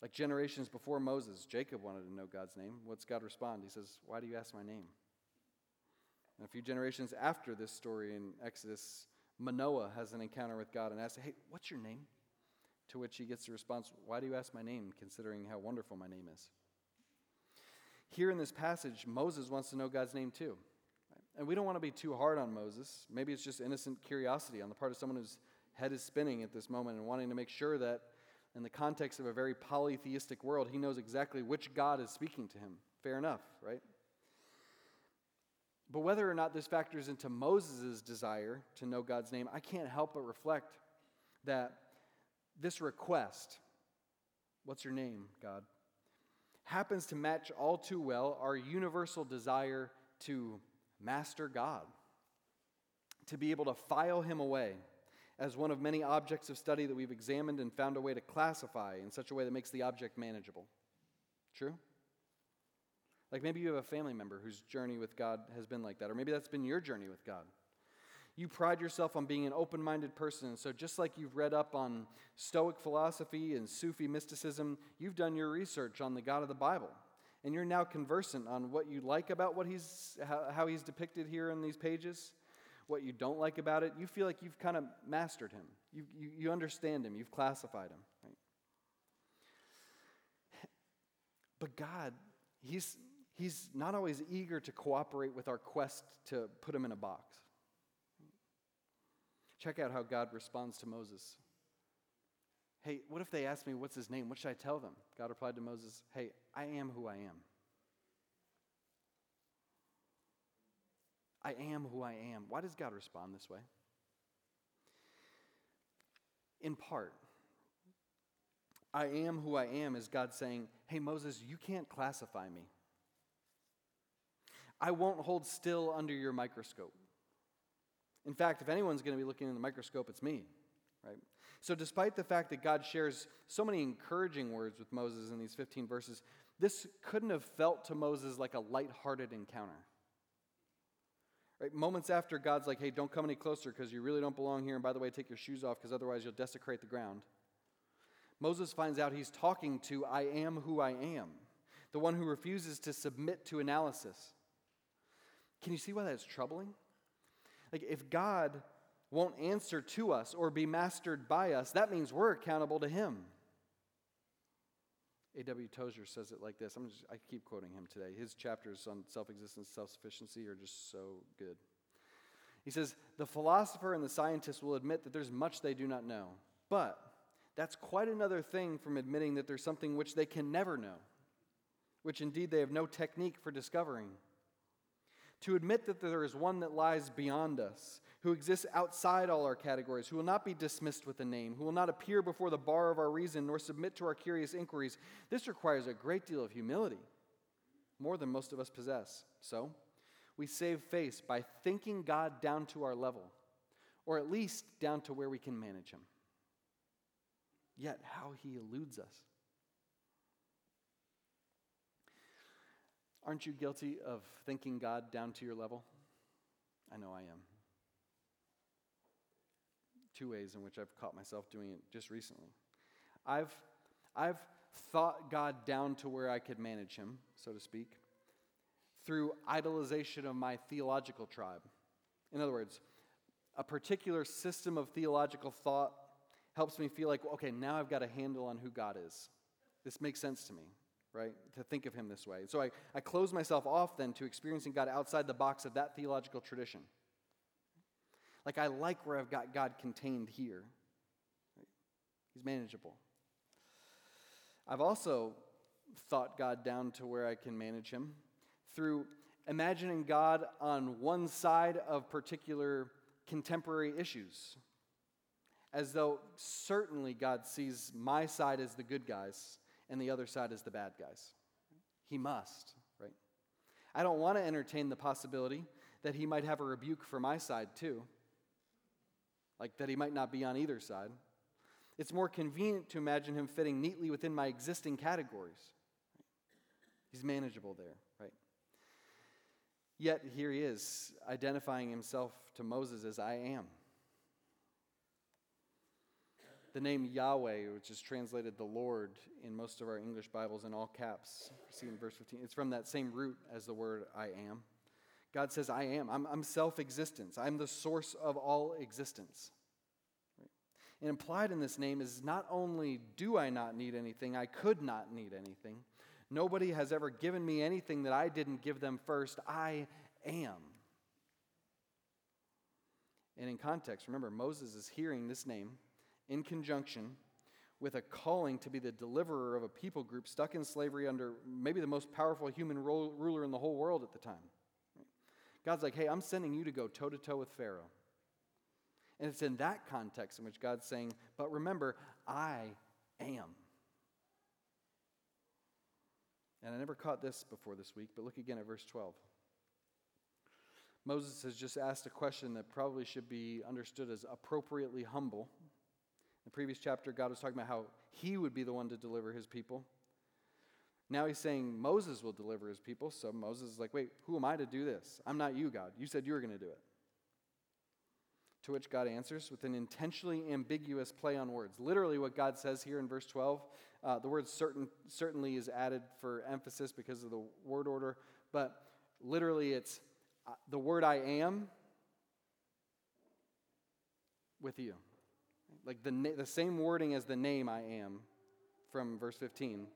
Like 0.00 0.12
generations 0.12 0.68
before 0.68 1.00
Moses, 1.00 1.44
Jacob 1.44 1.82
wanted 1.82 2.08
to 2.08 2.14
know 2.14 2.26
God's 2.26 2.56
name. 2.56 2.74
What's 2.84 3.04
God 3.04 3.22
respond? 3.22 3.62
He 3.62 3.68
says, 3.68 3.98
Why 4.06 4.20
do 4.20 4.26
you 4.26 4.36
ask 4.36 4.54
my 4.54 4.62
name? 4.62 4.84
And 6.38 6.46
a 6.46 6.48
few 6.48 6.62
generations 6.62 7.12
after 7.20 7.54
this 7.54 7.70
story 7.70 8.14
in 8.14 8.32
Exodus, 8.42 9.06
Manoah 9.38 9.90
has 9.94 10.14
an 10.14 10.22
encounter 10.22 10.56
with 10.56 10.72
God 10.72 10.92
and 10.92 11.00
asks, 11.00 11.18
Hey, 11.22 11.34
what's 11.50 11.70
your 11.70 11.80
name? 11.80 12.00
To 12.90 12.98
which 12.98 13.18
he 13.18 13.24
gets 13.24 13.44
the 13.44 13.52
response, 13.52 13.92
Why 14.06 14.20
do 14.20 14.26
you 14.26 14.34
ask 14.34 14.54
my 14.54 14.62
name, 14.62 14.94
considering 14.98 15.44
how 15.44 15.58
wonderful 15.58 15.98
my 15.98 16.08
name 16.08 16.28
is? 16.32 16.48
Here 18.10 18.30
in 18.30 18.38
this 18.38 18.52
passage, 18.52 19.06
Moses 19.06 19.48
wants 19.48 19.70
to 19.70 19.76
know 19.76 19.88
God's 19.88 20.14
name 20.14 20.30
too. 20.30 20.56
And 21.38 21.46
we 21.46 21.54
don't 21.54 21.64
want 21.64 21.76
to 21.76 21.80
be 21.80 21.92
too 21.92 22.14
hard 22.14 22.38
on 22.38 22.52
Moses. 22.52 23.06
Maybe 23.10 23.32
it's 23.32 23.44
just 23.44 23.60
innocent 23.60 24.02
curiosity 24.02 24.60
on 24.60 24.68
the 24.68 24.74
part 24.74 24.90
of 24.90 24.98
someone 24.98 25.16
whose 25.16 25.38
head 25.74 25.92
is 25.92 26.02
spinning 26.02 26.42
at 26.42 26.52
this 26.52 26.68
moment 26.68 26.98
and 26.98 27.06
wanting 27.06 27.28
to 27.28 27.34
make 27.34 27.48
sure 27.48 27.78
that 27.78 28.00
in 28.56 28.62
the 28.62 28.70
context 28.70 29.20
of 29.20 29.26
a 29.26 29.32
very 29.32 29.54
polytheistic 29.54 30.42
world, 30.42 30.68
he 30.70 30.76
knows 30.76 30.98
exactly 30.98 31.42
which 31.42 31.72
God 31.72 32.00
is 32.00 32.10
speaking 32.10 32.48
to 32.48 32.58
him. 32.58 32.72
Fair 33.02 33.16
enough, 33.16 33.40
right? 33.62 33.80
But 35.92 36.00
whether 36.00 36.28
or 36.28 36.34
not 36.34 36.52
this 36.52 36.66
factors 36.66 37.08
into 37.08 37.28
Moses' 37.28 38.02
desire 38.02 38.62
to 38.76 38.86
know 38.86 39.02
God's 39.02 39.32
name, 39.32 39.48
I 39.52 39.60
can't 39.60 39.88
help 39.88 40.14
but 40.14 40.20
reflect 40.20 40.78
that 41.44 41.72
this 42.60 42.80
request, 42.80 43.58
what's 44.64 44.84
your 44.84 44.92
name, 44.92 45.24
God, 45.42 45.62
happens 46.70 47.06
to 47.06 47.16
match 47.16 47.50
all 47.58 47.76
too 47.76 48.00
well 48.00 48.38
our 48.40 48.56
universal 48.56 49.24
desire 49.24 49.90
to 50.20 50.60
master 51.02 51.48
God, 51.48 51.82
to 53.26 53.36
be 53.36 53.50
able 53.50 53.64
to 53.64 53.74
file 53.74 54.22
him 54.22 54.38
away 54.38 54.74
as 55.38 55.56
one 55.56 55.72
of 55.72 55.80
many 55.80 56.02
objects 56.02 56.48
of 56.48 56.56
study 56.56 56.86
that 56.86 56.94
we've 56.94 57.10
examined 57.10 57.58
and 57.58 57.72
found 57.72 57.96
a 57.96 58.00
way 58.00 58.14
to 58.14 58.20
classify 58.20 58.96
in 59.02 59.10
such 59.10 59.32
a 59.32 59.34
way 59.34 59.44
that 59.44 59.52
makes 59.52 59.70
the 59.70 59.82
object 59.82 60.16
manageable. 60.16 60.66
True? 61.56 61.74
Like 63.32 63.42
maybe 63.42 63.58
you 63.60 63.68
have 63.68 63.76
a 63.76 63.82
family 63.82 64.12
member 64.12 64.40
whose 64.42 64.60
journey 64.68 64.96
with 64.96 65.16
God 65.16 65.40
has 65.56 65.66
been 65.66 65.82
like 65.82 65.98
that, 65.98 66.10
or 66.10 66.14
maybe 66.14 66.30
that's 66.30 66.48
been 66.48 66.64
your 66.64 66.80
journey 66.80 67.08
with 67.08 67.24
God. 67.24 67.44
You 68.40 68.48
pride 68.48 68.80
yourself 68.80 69.16
on 69.16 69.26
being 69.26 69.44
an 69.44 69.52
open 69.54 69.82
minded 69.82 70.16
person, 70.16 70.56
so 70.56 70.72
just 70.72 70.98
like 70.98 71.12
you've 71.18 71.36
read 71.36 71.52
up 71.52 71.74
on 71.74 72.06
Stoic 72.36 72.80
philosophy 72.80 73.54
and 73.54 73.68
Sufi 73.68 74.08
mysticism, 74.08 74.78
you've 74.98 75.14
done 75.14 75.36
your 75.36 75.50
research 75.50 76.00
on 76.00 76.14
the 76.14 76.22
God 76.22 76.40
of 76.40 76.48
the 76.48 76.54
Bible. 76.54 76.88
And 77.44 77.52
you're 77.52 77.66
now 77.66 77.84
conversant 77.84 78.48
on 78.48 78.70
what 78.70 78.88
you 78.88 79.02
like 79.02 79.28
about 79.28 79.56
what 79.56 79.66
he's, 79.66 80.16
how, 80.54 80.66
he's 80.66 80.82
depicted 80.82 81.26
here 81.26 81.50
in 81.50 81.60
these 81.60 81.76
pages, 81.76 82.32
what 82.86 83.02
you 83.02 83.12
don't 83.12 83.38
like 83.38 83.58
about 83.58 83.82
it. 83.82 83.92
You 83.98 84.06
feel 84.06 84.24
like 84.24 84.38
you've 84.40 84.58
kind 84.58 84.78
of 84.78 84.84
mastered 85.06 85.52
him, 85.52 85.66
you, 85.92 86.04
you, 86.18 86.30
you 86.38 86.50
understand 86.50 87.04
him, 87.04 87.14
you've 87.14 87.30
classified 87.30 87.90
him. 87.90 88.00
Right? 88.24 88.38
But 91.58 91.76
God, 91.76 92.14
he's, 92.62 92.96
he's 93.36 93.68
not 93.74 93.94
always 93.94 94.22
eager 94.30 94.60
to 94.60 94.72
cooperate 94.72 95.36
with 95.36 95.46
our 95.46 95.58
quest 95.58 96.04
to 96.28 96.48
put 96.62 96.74
him 96.74 96.86
in 96.86 96.92
a 96.92 96.96
box. 96.96 97.39
Check 99.60 99.78
out 99.78 99.92
how 99.92 100.02
God 100.02 100.28
responds 100.32 100.78
to 100.78 100.86
Moses. 100.86 101.36
Hey, 102.82 103.00
what 103.08 103.20
if 103.20 103.30
they 103.30 103.44
ask 103.44 103.66
me, 103.66 103.74
What's 103.74 103.94
his 103.94 104.08
name? 104.08 104.28
What 104.28 104.38
should 104.38 104.48
I 104.48 104.54
tell 104.54 104.78
them? 104.78 104.92
God 105.18 105.28
replied 105.28 105.54
to 105.56 105.60
Moses, 105.60 106.02
Hey, 106.14 106.30
I 106.56 106.64
am 106.64 106.90
who 106.94 107.06
I 107.06 107.14
am. 107.14 107.42
I 111.44 111.54
am 111.72 111.86
who 111.90 112.02
I 112.02 112.12
am. 112.34 112.44
Why 112.48 112.60
does 112.60 112.74
God 112.74 112.92
respond 112.94 113.34
this 113.34 113.48
way? 113.48 113.60
In 116.62 116.74
part, 116.74 117.14
I 118.92 119.06
am 119.06 119.40
who 119.40 119.56
I 119.56 119.66
am 119.66 119.94
is 119.94 120.08
God 120.08 120.34
saying, 120.34 120.68
Hey, 120.86 120.98
Moses, 120.98 121.42
you 121.46 121.58
can't 121.58 121.88
classify 121.88 122.48
me. 122.48 122.62
I 124.80 124.90
won't 124.92 125.20
hold 125.20 125.46
still 125.46 125.92
under 125.94 126.14
your 126.14 126.32
microscope. 126.32 126.94
In 128.26 128.34
fact, 128.34 128.62
if 128.62 128.68
anyone's 128.68 129.02
going 129.02 129.16
to 129.16 129.22
be 129.22 129.26
looking 129.26 129.48
in 129.48 129.54
the 129.54 129.60
microscope, 129.60 130.08
it's 130.08 130.22
me, 130.22 130.44
right? 131.04 131.18
So, 131.62 131.74
despite 131.74 132.16
the 132.16 132.24
fact 132.24 132.50
that 132.50 132.62
God 132.62 132.84
shares 132.84 133.26
so 133.46 133.64
many 133.64 133.82
encouraging 133.82 134.52
words 134.52 134.78
with 134.78 134.92
Moses 134.92 135.30
in 135.30 135.38
these 135.38 135.54
15 135.54 135.86
verses, 135.86 136.22
this 136.58 136.86
couldn't 137.02 137.30
have 137.30 137.44
felt 137.44 137.84
to 137.86 137.94
Moses 137.94 138.38
like 138.38 138.54
a 138.54 138.60
light-hearted 138.60 139.32
encounter. 139.32 139.84
Right? 141.60 141.74
Moments 141.74 142.08
after 142.08 142.38
God's 142.38 142.66
like, 142.66 142.80
hey, 142.80 142.90
don't 142.90 143.10
come 143.10 143.24
any 143.26 143.34
closer 143.34 143.70
because 143.70 143.92
you 143.92 144.00
really 144.00 144.20
don't 144.20 144.36
belong 144.36 144.64
here. 144.64 144.74
And 144.74 144.82
by 144.82 144.94
the 144.94 144.98
way, 144.98 145.10
take 145.10 145.28
your 145.28 145.36
shoes 145.36 145.62
off 145.62 145.78
because 145.78 145.92
otherwise 145.92 146.24
you'll 146.24 146.32
desecrate 146.32 146.80
the 146.80 146.86
ground. 146.86 147.20
Moses 148.40 148.72
finds 148.72 148.98
out 148.98 149.12
he's 149.12 149.30
talking 149.30 149.78
to 149.80 150.06
I 150.06 150.22
am 150.22 150.56
who 150.56 150.80
I 150.80 150.92
am, 150.92 151.28
the 151.92 151.98
one 151.98 152.14
who 152.14 152.24
refuses 152.24 152.78
to 152.80 152.94
submit 152.94 153.44
to 153.46 153.60
analysis. 153.60 154.16
Can 155.62 155.72
you 155.72 155.78
see 155.78 155.92
why 155.92 156.04
that's 156.04 156.24
troubling? 156.24 156.68
Like, 157.72 157.84
if 157.88 158.10
God 158.10 158.62
won't 159.10 159.38
answer 159.40 159.80
to 159.80 160.12
us 160.12 160.34
or 160.34 160.50
be 160.50 160.66
mastered 160.66 161.28
by 161.28 161.52
us, 161.52 161.72
that 161.72 161.90
means 161.90 162.12
we're 162.12 162.32
accountable 162.32 162.80
to 162.80 162.88
Him. 162.88 163.18
A.W. 165.38 165.68
Tozer 165.68 166.04
says 166.04 166.32
it 166.32 166.42
like 166.42 166.58
this. 166.58 166.76
I'm 166.76 166.88
just, 166.88 167.04
I 167.10 167.16
keep 167.30 167.44
quoting 167.44 167.70
him 167.72 167.86
today. 167.90 168.12
His 168.18 168.34
chapters 168.34 168.88
on 168.90 169.04
self 169.06 169.30
existence, 169.30 169.68
self 169.72 169.90
sufficiency 169.90 170.46
are 170.48 170.56
just 170.56 170.90
so 170.90 171.22
good. 171.38 171.56
He 172.64 172.70
says, 172.70 172.96
The 173.16 173.26
philosopher 173.26 173.94
and 173.94 174.02
the 174.02 174.08
scientist 174.08 174.62
will 174.62 174.74
admit 174.74 175.04
that 175.04 175.12
there's 175.12 175.30
much 175.30 175.60
they 175.60 175.74
do 175.74 175.86
not 175.86 176.04
know, 176.04 176.28
but 176.68 176.98
that's 177.56 177.76
quite 177.76 178.08
another 178.08 178.42
thing 178.42 178.78
from 178.78 178.96
admitting 178.96 179.34
that 179.34 179.46
there's 179.46 179.62
something 179.62 179.96
which 179.96 180.14
they 180.14 180.26
can 180.26 180.50
never 180.50 180.76
know, 180.76 180.98
which 182.02 182.20
indeed 182.20 182.50
they 182.50 182.60
have 182.60 182.72
no 182.72 182.86
technique 182.86 183.36
for 183.42 183.50
discovering 183.50 184.08
to 185.42 185.56
admit 185.56 185.86
that 185.86 186.00
there 186.00 186.24
is 186.24 186.34
one 186.34 186.60
that 186.60 186.72
lies 186.72 187.10
beyond 187.10 187.60
us, 187.60 188.00
who 188.22 188.32
exists 188.32 188.66
outside 188.74 189.30
all 189.30 189.46
our 189.46 189.56
categories, 189.56 190.06
who 190.06 190.16
will 190.16 190.22
not 190.22 190.44
be 190.44 190.52
dismissed 190.52 191.06
with 191.06 191.20
a 191.20 191.24
name, 191.24 191.54
who 191.56 191.64
will 191.64 191.72
not 191.72 191.88
appear 191.88 192.20
before 192.20 192.50
the 192.50 192.58
bar 192.58 192.90
of 192.90 192.98
our 192.98 193.10
reason, 193.10 193.46
nor 193.46 193.58
submit 193.58 193.96
to 193.96 194.04
our 194.04 194.14
curious 194.14 194.52
inquiries. 194.52 194.98
This 195.30 195.48
requires 195.48 195.86
a 195.86 195.94
great 195.94 196.26
deal 196.26 196.44
of 196.44 196.52
humility, 196.52 197.00
more 197.98 198.18
than 198.18 198.28
most 198.28 198.52
of 198.52 198.60
us 198.60 198.68
possess. 198.68 199.24
So, 199.40 199.70
we 200.36 200.46
save 200.46 200.82
face 200.82 201.22
by 201.26 201.44
thinking 201.64 202.02
God 202.02 202.40
down 202.42 202.66
to 202.66 202.84
our 202.84 202.94
level, 202.94 203.30
or 204.04 204.18
at 204.18 204.30
least 204.30 204.64
down 204.80 205.00
to 205.02 205.14
where 205.14 205.30
we 205.30 205.38
can 205.38 205.58
manage 205.58 205.90
Him. 205.90 206.00
Yet, 207.78 208.00
how 208.02 208.32
He 208.42 208.56
eludes 208.58 208.98
us. 208.98 209.29
Aren't 213.30 213.46
you 213.46 213.52
guilty 213.52 213.98
of 214.04 214.24
thinking 214.44 214.80
God 214.80 215.12
down 215.12 215.30
to 215.34 215.46
your 215.46 215.54
level? 215.54 215.84
I 216.92 216.96
know 216.96 217.12
I 217.14 217.20
am. 217.20 217.38
Two 220.18 220.32
ways 220.32 220.56
in 220.56 220.64
which 220.64 220.80
I've 220.80 220.92
caught 221.00 221.14
myself 221.14 221.48
doing 221.48 221.70
it 221.70 221.78
just 221.92 222.10
recently. 222.10 222.48
I've, 223.24 223.54
I've 224.16 224.40
thought 224.90 225.30
God 225.30 225.64
down 225.64 225.94
to 225.96 226.08
where 226.08 226.28
I 226.28 226.40
could 226.40 226.58
manage 226.58 226.96
him, 226.96 227.18
so 227.36 227.52
to 227.52 227.60
speak, 227.60 227.92
through 229.06 229.34
idolization 229.48 230.24
of 230.24 230.34
my 230.34 230.56
theological 230.68 231.26
tribe. 231.26 231.62
In 232.32 232.40
other 232.40 232.50
words, 232.50 232.80
a 233.56 233.62
particular 233.62 234.24
system 234.24 234.76
of 234.76 234.88
theological 234.88 235.52
thought 235.52 235.92
helps 236.54 236.80
me 236.80 236.88
feel 236.88 237.06
like, 237.06 237.20
okay, 237.34 237.52
now 237.52 237.76
I've 237.76 237.88
got 237.88 238.02
a 238.02 238.08
handle 238.08 238.46
on 238.46 238.58
who 238.58 238.70
God 238.70 238.96
is. 239.06 239.30
This 239.84 240.00
makes 240.00 240.20
sense 240.20 240.42
to 240.48 240.52
me 240.52 240.64
right? 241.12 241.32
To 241.56 241.62
think 241.64 241.86
of 241.86 241.94
him 241.94 242.08
this 242.08 242.26
way. 242.26 242.40
So 242.46 242.60
I, 242.60 242.70
I 242.94 243.00
close 243.00 243.32
myself 243.32 243.66
off 243.66 243.96
then 243.96 244.12
to 244.14 244.24
experiencing 244.24 244.72
God 244.72 244.88
outside 244.88 245.26
the 245.26 245.34
box 245.34 245.64
of 245.64 245.74
that 245.74 245.96
theological 245.96 246.40
tradition. 246.40 246.80
Like 248.46 248.58
I 248.58 248.68
like 248.68 249.04
where 249.06 249.18
I've 249.18 249.30
got 249.30 249.52
God 249.52 249.72
contained 249.80 250.28
here. 250.30 250.64
He's 252.34 252.44
manageable. 252.44 252.94
I've 254.68 254.80
also 254.80 255.32
thought 256.08 256.38
God 256.38 256.64
down 256.64 256.92
to 256.92 257.06
where 257.06 257.26
I 257.26 257.34
can 257.34 257.58
manage 257.58 257.90
him 257.90 258.14
through 258.74 259.06
imagining 259.48 260.04
God 260.04 260.44
on 260.60 261.00
one 261.00 261.26
side 261.26 261.80
of 261.88 262.08
particular 262.08 262.88
contemporary 263.26 263.92
issues, 263.98 264.56
as 265.72 265.92
though 265.92 266.20
certainly 266.36 267.14
God 267.14 267.46
sees 267.46 267.92
my 267.94 268.26
side 268.26 268.60
as 268.60 268.74
the 268.74 268.82
good 268.82 269.06
guys 269.06 269.58
and 269.90 270.00
the 270.00 270.10
other 270.10 270.26
side 270.26 270.52
is 270.52 270.62
the 270.62 270.70
bad 270.70 270.92
guys. 270.98 271.22
He 272.08 272.16
must, 272.16 272.72
right? 273.00 273.12
I 273.94 274.02
don't 274.02 274.18
want 274.20 274.38
to 274.38 274.44
entertain 274.44 274.88
the 274.88 274.96
possibility 274.96 275.64
that 276.02 276.14
he 276.14 276.26
might 276.26 276.44
have 276.44 276.60
a 276.60 276.64
rebuke 276.64 277.02
for 277.02 277.20
my 277.20 277.38
side 277.38 277.68
too, 277.78 278.02
like 279.58 279.76
that 279.78 279.88
he 279.88 279.96
might 279.96 280.14
not 280.14 280.32
be 280.32 280.44
on 280.44 280.56
either 280.56 280.80
side. 280.80 281.10
It's 281.98 282.12
more 282.12 282.28
convenient 282.28 282.88
to 282.90 282.98
imagine 282.98 283.34
him 283.34 283.46
fitting 283.46 283.80
neatly 283.80 284.10
within 284.10 284.34
my 284.34 284.46
existing 284.46 284.96
categories. 284.96 285.60
He's 287.12 287.24
manageable 287.24 287.74
there, 287.74 287.96
right? 288.18 288.32
Yet 289.98 290.22
here 290.34 290.50
he 290.50 290.60
is, 290.60 291.12
identifying 291.28 291.90
himself 291.90 292.32
to 292.54 292.62
Moses 292.62 293.04
as 293.04 293.18
I 293.18 293.34
am. 293.34 293.64
The 296.72 296.80
name 296.80 297.04
Yahweh, 297.12 297.72
which 297.74 297.90
is 297.90 298.00
translated 298.00 298.56
the 298.56 298.64
Lord 298.64 299.10
in 299.42 299.56
most 299.56 299.80
of 299.80 299.88
our 299.88 299.98
English 299.98 300.28
Bibles 300.28 300.64
in 300.64 300.72
all 300.72 300.86
caps, 300.86 301.50
see 301.68 301.88
in 301.88 301.98
verse 301.98 302.14
15, 302.14 302.40
it's 302.44 302.54
from 302.54 302.70
that 302.70 302.86
same 302.86 303.10
root 303.12 303.36
as 303.52 303.66
the 303.66 303.74
word 303.74 304.04
I 304.16 304.26
am. 304.26 304.62
God 305.34 305.52
says, 305.52 305.68
I 305.68 305.82
am. 305.84 306.08
I'm, 306.08 306.26
I'm 306.26 306.44
self 306.44 306.78
existence. 306.78 307.38
I'm 307.38 307.58
the 307.58 307.66
source 307.66 308.14
of 308.22 308.36
all 308.36 308.74
existence. 308.78 309.50
Right? 310.38 310.50
And 311.00 311.10
implied 311.10 311.50
in 311.50 311.58
this 311.58 311.76
name 311.76 312.00
is 312.00 312.22
not 312.22 312.46
only 312.48 313.00
do 313.16 313.36
I 313.36 313.50
not 313.50 313.76
need 313.76 313.96
anything, 313.96 314.36
I 314.36 314.46
could 314.46 314.80
not 314.80 315.12
need 315.12 315.32
anything. 315.32 315.78
Nobody 316.30 316.70
has 316.70 316.92
ever 316.92 317.10
given 317.10 317.44
me 317.44 317.62
anything 317.62 318.04
that 318.04 318.12
I 318.12 318.28
didn't 318.28 318.62
give 318.62 318.78
them 318.78 319.00
first. 319.06 319.40
I 319.48 319.88
am. 320.24 320.54
And 323.36 323.50
in 323.50 323.56
context, 323.56 324.06
remember, 324.06 324.30
Moses 324.30 324.76
is 324.76 324.86
hearing 324.86 325.26
this 325.26 325.46
name 325.46 325.70
in 326.30 326.42
conjunction 326.42 327.16
with 327.80 327.94
a 327.94 328.00
calling 328.00 328.58
to 328.58 328.70
be 328.70 328.78
the 328.78 328.92
deliverer 328.92 329.56
of 329.56 329.62
a 329.62 329.68
people 329.68 330.02
group 330.02 330.28
stuck 330.28 330.54
in 330.54 330.64
slavery 330.64 331.06
under 331.06 331.32
maybe 331.46 331.80
the 331.80 331.86
most 331.86 332.10
powerful 332.12 332.46
human 332.46 332.78
ro- 332.78 333.12
ruler 333.18 333.44
in 333.44 333.50
the 333.50 333.58
whole 333.58 333.76
world 333.76 334.02
at 334.02 334.12
the 334.12 334.18
time. 334.18 334.48
God's 335.64 335.82
like, 335.82 335.94
hey, 335.94 336.06
I'm 336.06 336.20
sending 336.22 336.54
you 336.54 336.64
to 336.64 336.72
go 336.72 336.88
toe 336.88 337.10
to 337.10 337.18
toe 337.18 337.36
with 337.36 337.50
Pharaoh. 337.50 337.90
And 339.18 339.28
it's 339.28 339.42
in 339.42 339.56
that 339.56 339.86
context 339.86 340.38
in 340.38 340.44
which 340.46 340.60
God's 340.60 340.86
saying, 340.86 341.12
but 341.36 341.52
remember, 341.52 341.96
I 342.26 342.60
am. 343.20 343.56
And 346.62 346.74
I 346.74 346.78
never 346.78 346.94
caught 346.94 347.22
this 347.22 347.44
before 347.48 347.74
this 347.74 347.94
week, 347.96 348.10
but 348.14 348.24
look 348.24 348.38
again 348.38 348.58
at 348.58 348.66
verse 348.66 348.84
12. 348.84 349.14
Moses 351.06 351.42
has 351.42 351.56
just 351.56 351.76
asked 351.76 352.06
a 352.06 352.10
question 352.10 352.54
that 352.54 352.70
probably 352.70 353.04
should 353.04 353.28
be 353.28 353.62
understood 353.66 354.10
as 354.10 354.24
appropriately 354.30 355.02
humble. 355.02 355.48
The 356.50 356.54
previous 356.54 356.80
chapter, 356.80 357.12
God 357.12 357.30
was 357.30 357.38
talking 357.38 357.54
about 357.54 357.68
how 357.68 357.84
he 358.10 358.36
would 358.36 358.52
be 358.52 358.64
the 358.64 358.72
one 358.72 358.88
to 358.88 358.96
deliver 358.96 359.32
his 359.32 359.46
people. 359.46 359.84
Now 361.08 361.26
he's 361.26 361.38
saying 361.38 361.78
Moses 361.78 362.24
will 362.24 362.32
deliver 362.32 362.68
his 362.68 362.80
people. 362.80 363.12
So 363.12 363.30
Moses 363.30 363.70
is 363.70 363.78
like, 363.78 363.94
wait, 363.94 364.08
who 364.26 364.34
am 364.34 364.44
I 364.44 364.56
to 364.56 364.66
do 364.66 364.84
this? 364.84 365.20
I'm 365.28 365.38
not 365.38 365.56
you, 365.56 365.70
God. 365.70 365.92
You 365.96 366.08
said 366.08 366.26
you 366.26 366.32
were 366.32 366.40
going 366.40 366.52
to 366.52 366.58
do 366.58 366.66
it. 366.66 366.80
To 368.64 368.72
which 368.72 368.90
God 368.90 369.06
answers 369.06 369.48
with 369.48 369.62
an 369.62 369.76
intentionally 369.76 370.42
ambiguous 370.50 371.12
play 371.12 371.36
on 371.36 371.52
words. 371.52 371.78
Literally, 371.78 372.18
what 372.18 372.34
God 372.34 372.58
says 372.58 372.82
here 372.82 372.98
in 372.98 373.06
verse 373.06 373.26
12, 373.26 373.62
uh, 374.02 374.18
the 374.18 374.28
word 374.28 374.48
certain, 374.48 374.88
certainly 375.06 375.54
is 375.54 375.68
added 375.68 376.02
for 376.20 376.42
emphasis 376.50 376.90
because 376.90 377.22
of 377.22 377.30
the 377.30 377.44
word 377.64 377.86
order, 377.86 378.16
but 378.52 378.82
literally 379.22 379.72
it's 379.72 380.00
uh, 380.48 380.54
the 380.68 380.80
word 380.80 381.04
I 381.04 381.14
am 381.14 381.68
with 384.60 384.80
you. 384.80 384.94
Like 385.86 386.02
the, 386.02 386.34
the 386.36 386.46
same 386.46 386.78
wording 386.78 387.14
as 387.14 387.24
the 387.24 387.36
name 387.36 387.68
I 387.68 387.80
am 387.80 388.20
from 388.90 389.18
verse 389.18 389.36
15 389.36 389.86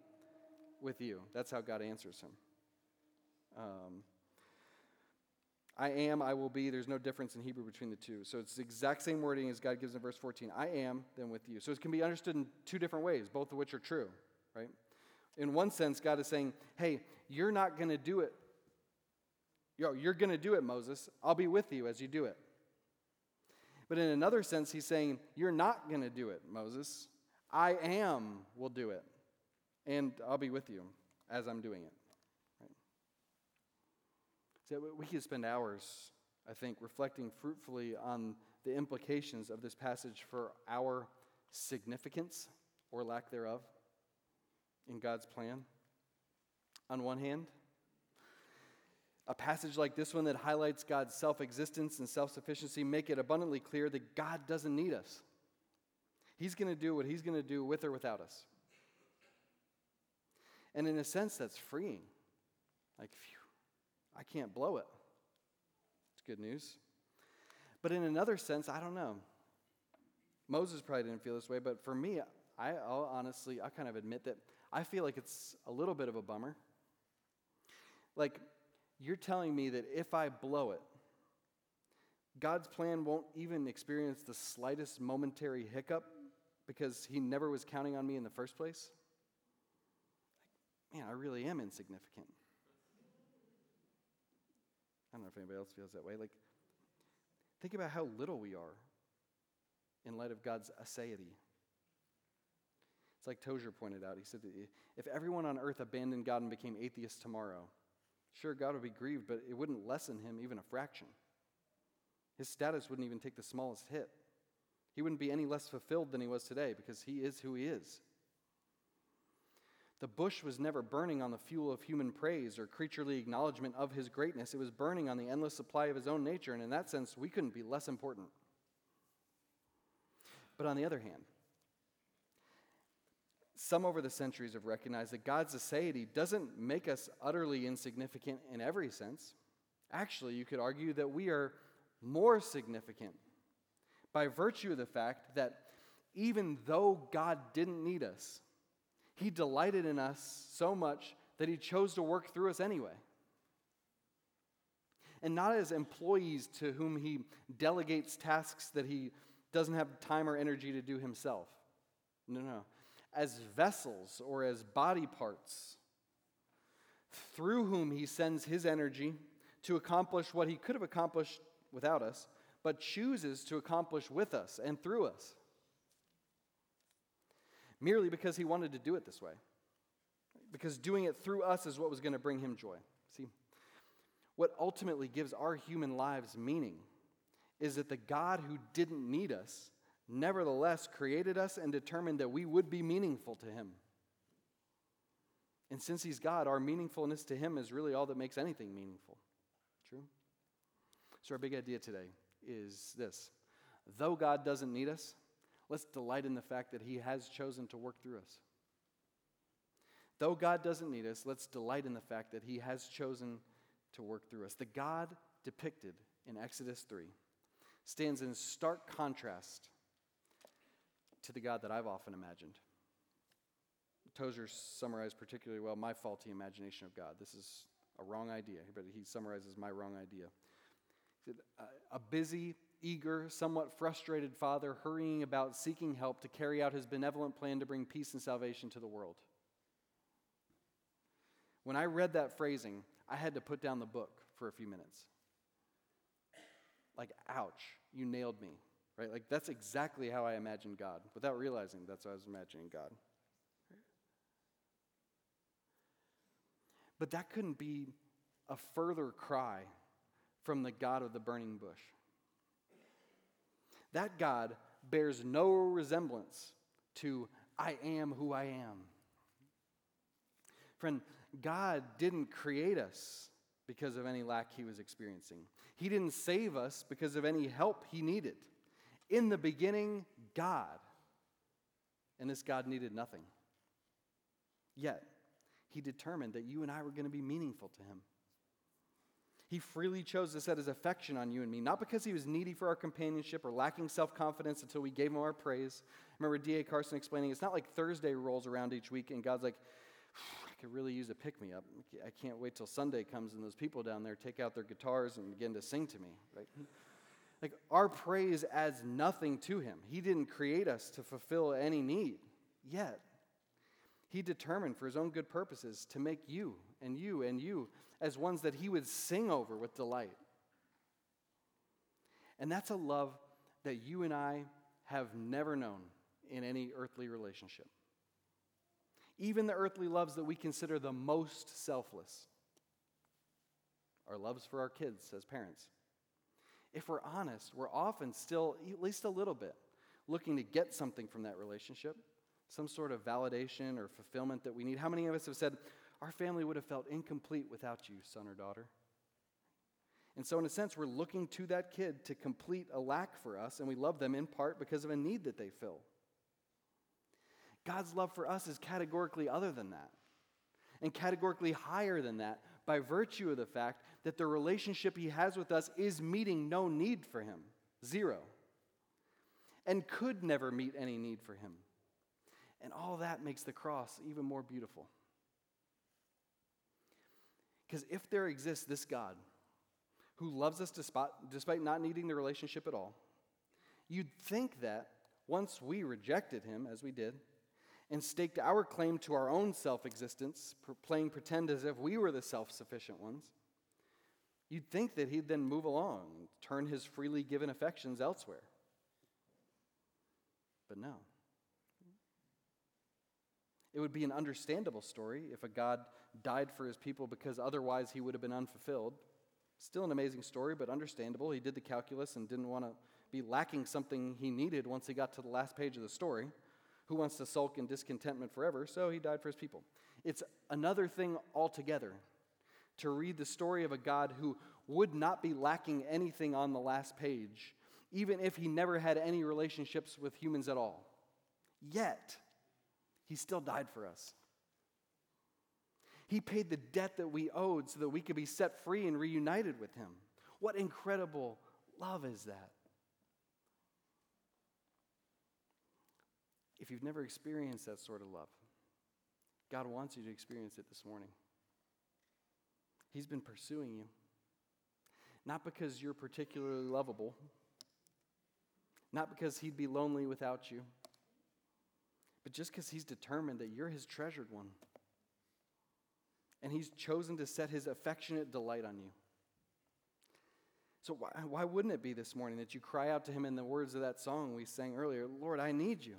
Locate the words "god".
1.60-1.82, 9.58-9.80, 15.98-16.20, 54.14-54.40, 106.24-106.42, 108.54-108.74, 147.12-147.40, 187.96-188.40, 196.18-196.46, 204.14-204.44, 210.34-210.62, 214.66-215.16, 221.40-221.62, 226.94-227.14, 250.78-251.00, 252.72-252.90, 260.70-261.02, 264.18-264.56, 271.40-271.82, 280.34-280.78, 282.42-282.66, 378.84-379.16, 405.48-405.80, 423.78-424.12, 449.52-449.68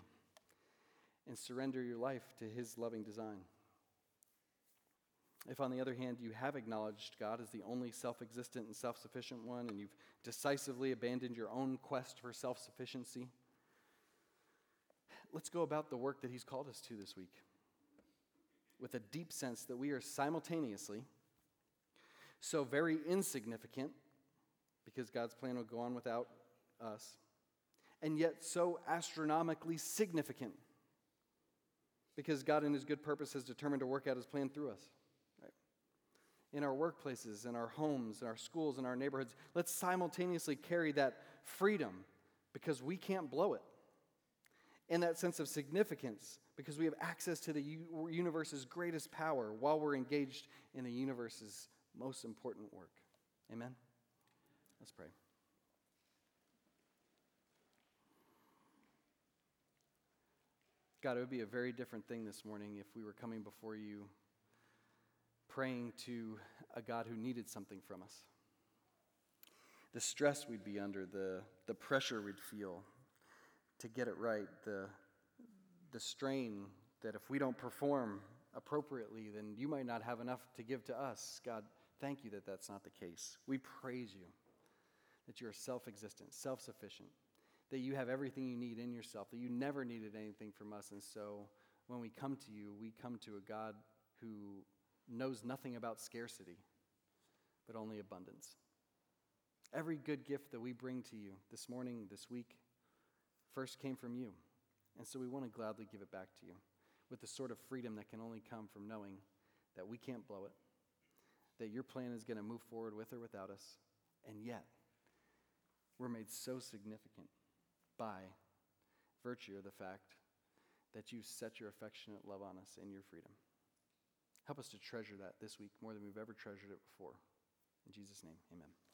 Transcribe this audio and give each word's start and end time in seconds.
and 1.27 1.37
surrender 1.37 1.81
your 1.81 1.97
life 1.97 2.23
to 2.39 2.45
his 2.45 2.77
loving 2.77 3.03
design? 3.03 3.41
If, 5.49 5.59
on 5.59 5.69
the 5.69 5.79
other 5.79 5.93
hand, 5.93 6.17
you 6.19 6.31
have 6.31 6.55
acknowledged 6.55 7.17
God 7.19 7.39
as 7.39 7.49
the 7.49 7.61
only 7.67 7.91
self 7.91 8.21
existent 8.21 8.65
and 8.65 8.75
self 8.75 8.97
sufficient 8.97 9.45
one, 9.45 9.69
and 9.69 9.79
you've 9.79 9.95
decisively 10.23 10.91
abandoned 10.91 11.37
your 11.37 11.49
own 11.49 11.77
quest 11.81 12.19
for 12.19 12.33
self 12.33 12.57
sufficiency, 12.57 13.27
let's 15.33 15.49
go 15.49 15.61
about 15.61 15.89
the 15.89 15.97
work 15.97 16.21
that 16.21 16.31
He's 16.31 16.43
called 16.43 16.67
us 16.67 16.81
to 16.81 16.95
this 16.95 17.15
week 17.15 17.33
with 18.79 18.95
a 18.95 18.99
deep 19.11 19.31
sense 19.31 19.63
that 19.63 19.77
we 19.77 19.91
are 19.91 20.01
simultaneously 20.01 21.03
so 22.41 22.63
very 22.63 22.97
insignificant 23.07 23.91
because 24.83 25.09
God's 25.09 25.33
plan 25.33 25.55
will 25.55 25.63
go 25.63 25.79
on 25.79 25.95
without 25.95 26.27
us, 26.79 27.17
and 28.01 28.17
yet 28.17 28.43
so 28.43 28.79
astronomically 28.87 29.77
significant 29.77 30.53
because 32.15 32.43
God, 32.43 32.63
in 32.63 32.73
His 32.73 32.85
good 32.85 33.03
purpose, 33.03 33.33
has 33.33 33.43
determined 33.43 33.81
to 33.81 33.85
work 33.85 34.07
out 34.07 34.15
His 34.15 34.25
plan 34.25 34.49
through 34.49 34.71
us. 34.71 34.81
Right? 35.41 35.53
In 36.53 36.63
our 36.63 36.73
workplaces, 36.73 37.45
in 37.47 37.55
our 37.55 37.67
homes, 37.67 38.21
in 38.21 38.27
our 38.27 38.37
schools, 38.37 38.77
in 38.77 38.85
our 38.85 38.95
neighborhoods, 38.95 39.35
let's 39.53 39.71
simultaneously 39.71 40.55
carry 40.55 40.91
that 40.93 41.17
freedom 41.43 42.05
because 42.53 42.81
we 42.81 42.97
can't 42.97 43.29
blow 43.29 43.53
it 43.53 43.61
and 44.89 45.03
that 45.03 45.17
sense 45.17 45.39
of 45.39 45.47
significance 45.47 46.39
because 46.55 46.77
we 46.77 46.85
have 46.85 46.93
access 47.01 47.39
to 47.41 47.53
the 47.53 47.63
universe's 48.09 48.65
greatest 48.65 49.11
power 49.11 49.51
while 49.51 49.79
we're 49.79 49.95
engaged 49.95 50.47
in 50.73 50.83
the 50.83 50.91
universe's 50.91 51.67
most 51.97 52.23
important 52.23 52.71
work. 52.73 52.91
Amen? 53.51 53.75
Let's 54.79 54.91
pray. 54.91 55.07
God, 61.05 61.17
it 61.17 61.19
would 61.19 61.29
be 61.29 61.41
a 61.41 61.45
very 61.45 61.71
different 61.71 62.07
thing 62.07 62.25
this 62.25 62.43
morning 62.43 62.77
if 62.79 62.87
we 62.95 63.03
were 63.03 63.13
coming 63.13 63.43
before 63.43 63.75
you 63.75 64.05
praying 65.47 65.93
to 66.03 66.39
a 66.75 66.81
God 66.81 67.05
who 67.07 67.15
needed 67.15 67.47
something 67.47 67.77
from 67.87 68.01
us. 68.01 68.23
The 69.93 70.01
stress 70.01 70.47
we'd 70.49 70.63
be 70.63 70.79
under, 70.79 71.05
the, 71.05 71.41
the 71.67 71.75
pressure 71.75 72.23
we'd 72.23 72.39
feel 72.39 72.81
to 73.81 73.87
get 73.87 74.07
it 74.07 74.17
right, 74.17 74.47
the, 74.63 74.87
the 75.91 75.99
strain 75.99 76.63
that 77.03 77.13
if 77.13 77.29
we 77.29 77.37
don't 77.37 77.55
perform 77.55 78.21
appropriately, 78.55 79.29
then 79.29 79.53
you 79.55 79.67
might 79.67 79.85
not 79.85 80.01
have 80.01 80.21
enough 80.21 80.41
to 80.55 80.63
give 80.63 80.83
to 80.85 80.99
us. 80.99 81.39
God, 81.45 81.65
thank 82.01 82.23
you 82.23 82.31
that 82.31 82.47
that's 82.47 82.67
not 82.67 82.83
the 82.83 82.89
case. 82.89 83.37
We 83.45 83.59
praise 83.59 84.15
you 84.15 84.25
that 85.27 85.39
you 85.39 85.47
are 85.47 85.53
self 85.53 85.87
existent, 85.87 86.33
self 86.33 86.61
sufficient, 86.61 87.09
that 87.71 87.79
you 87.79 87.95
have 87.95 88.09
everything 88.09 88.47
you 88.47 88.55
need 88.55 88.79
in 88.79 88.93
yourself, 88.93 89.29
that 89.31 89.37
you 89.37 89.49
never 89.49 89.83
needed 89.83 90.13
anything 90.15 90.51
from 90.51 90.73
us. 90.73 90.91
And 90.91 91.01
so 91.01 91.47
when 91.87 91.99
we 91.99 92.09
come 92.09 92.37
to 92.45 92.51
you, 92.51 92.73
we 92.79 92.93
come 93.01 93.17
to 93.25 93.37
a 93.37 93.41
God 93.41 93.75
who 94.21 94.63
knows 95.09 95.43
nothing 95.43 95.75
about 95.75 95.99
scarcity, 95.99 96.57
but 97.67 97.75
only 97.75 97.99
abundance. 97.99 98.55
Every 99.73 99.97
good 99.97 100.23
gift 100.25 100.51
that 100.51 100.61
we 100.61 100.71
bring 100.71 101.01
to 101.03 101.15
you 101.15 101.31
this 101.51 101.67
morning, 101.67 102.07
this 102.09 102.29
week, 102.29 102.55
first 103.53 103.79
came 103.79 103.95
from 103.95 104.15
you. 104.15 104.29
And 104.97 105.05
so 105.05 105.19
we 105.19 105.27
want 105.27 105.43
to 105.45 105.49
gladly 105.49 105.87
give 105.91 106.01
it 106.01 106.11
back 106.11 106.27
to 106.39 106.45
you 106.45 106.53
with 107.09 107.21
the 107.21 107.27
sort 107.27 107.51
of 107.51 107.57
freedom 107.67 107.95
that 107.95 108.09
can 108.09 108.21
only 108.21 108.41
come 108.49 108.67
from 108.71 108.87
knowing 108.87 109.17
that 109.75 109.87
we 109.87 109.97
can't 109.97 110.27
blow 110.27 110.45
it, 110.45 110.53
that 111.59 111.69
your 111.69 111.83
plan 111.83 112.13
is 112.15 112.23
going 112.23 112.37
to 112.37 112.43
move 112.43 112.61
forward 112.69 112.95
with 112.95 113.11
or 113.11 113.19
without 113.19 113.49
us, 113.49 113.77
and 114.27 114.41
yet 114.41 114.65
we're 115.99 116.09
made 116.09 116.29
so 116.29 116.59
significant 116.59 117.27
by 117.97 118.35
virtue 119.23 119.57
of 119.57 119.63
the 119.63 119.71
fact 119.71 120.15
that 120.93 121.11
you 121.11 121.19
set 121.21 121.59
your 121.59 121.69
affectionate 121.69 122.21
love 122.25 122.41
on 122.41 122.57
us 122.61 122.77
in 122.81 122.91
your 122.91 123.03
freedom. 123.09 123.31
Help 124.45 124.59
us 124.59 124.69
to 124.69 124.77
treasure 124.77 125.15
that 125.19 125.33
this 125.41 125.59
week 125.59 125.71
more 125.81 125.93
than 125.93 126.03
we've 126.03 126.21
ever 126.21 126.33
treasured 126.33 126.71
it 126.71 126.79
before. 126.93 127.15
In 127.87 127.93
Jesus' 127.93 128.23
name, 128.23 128.37
amen. 128.53 128.84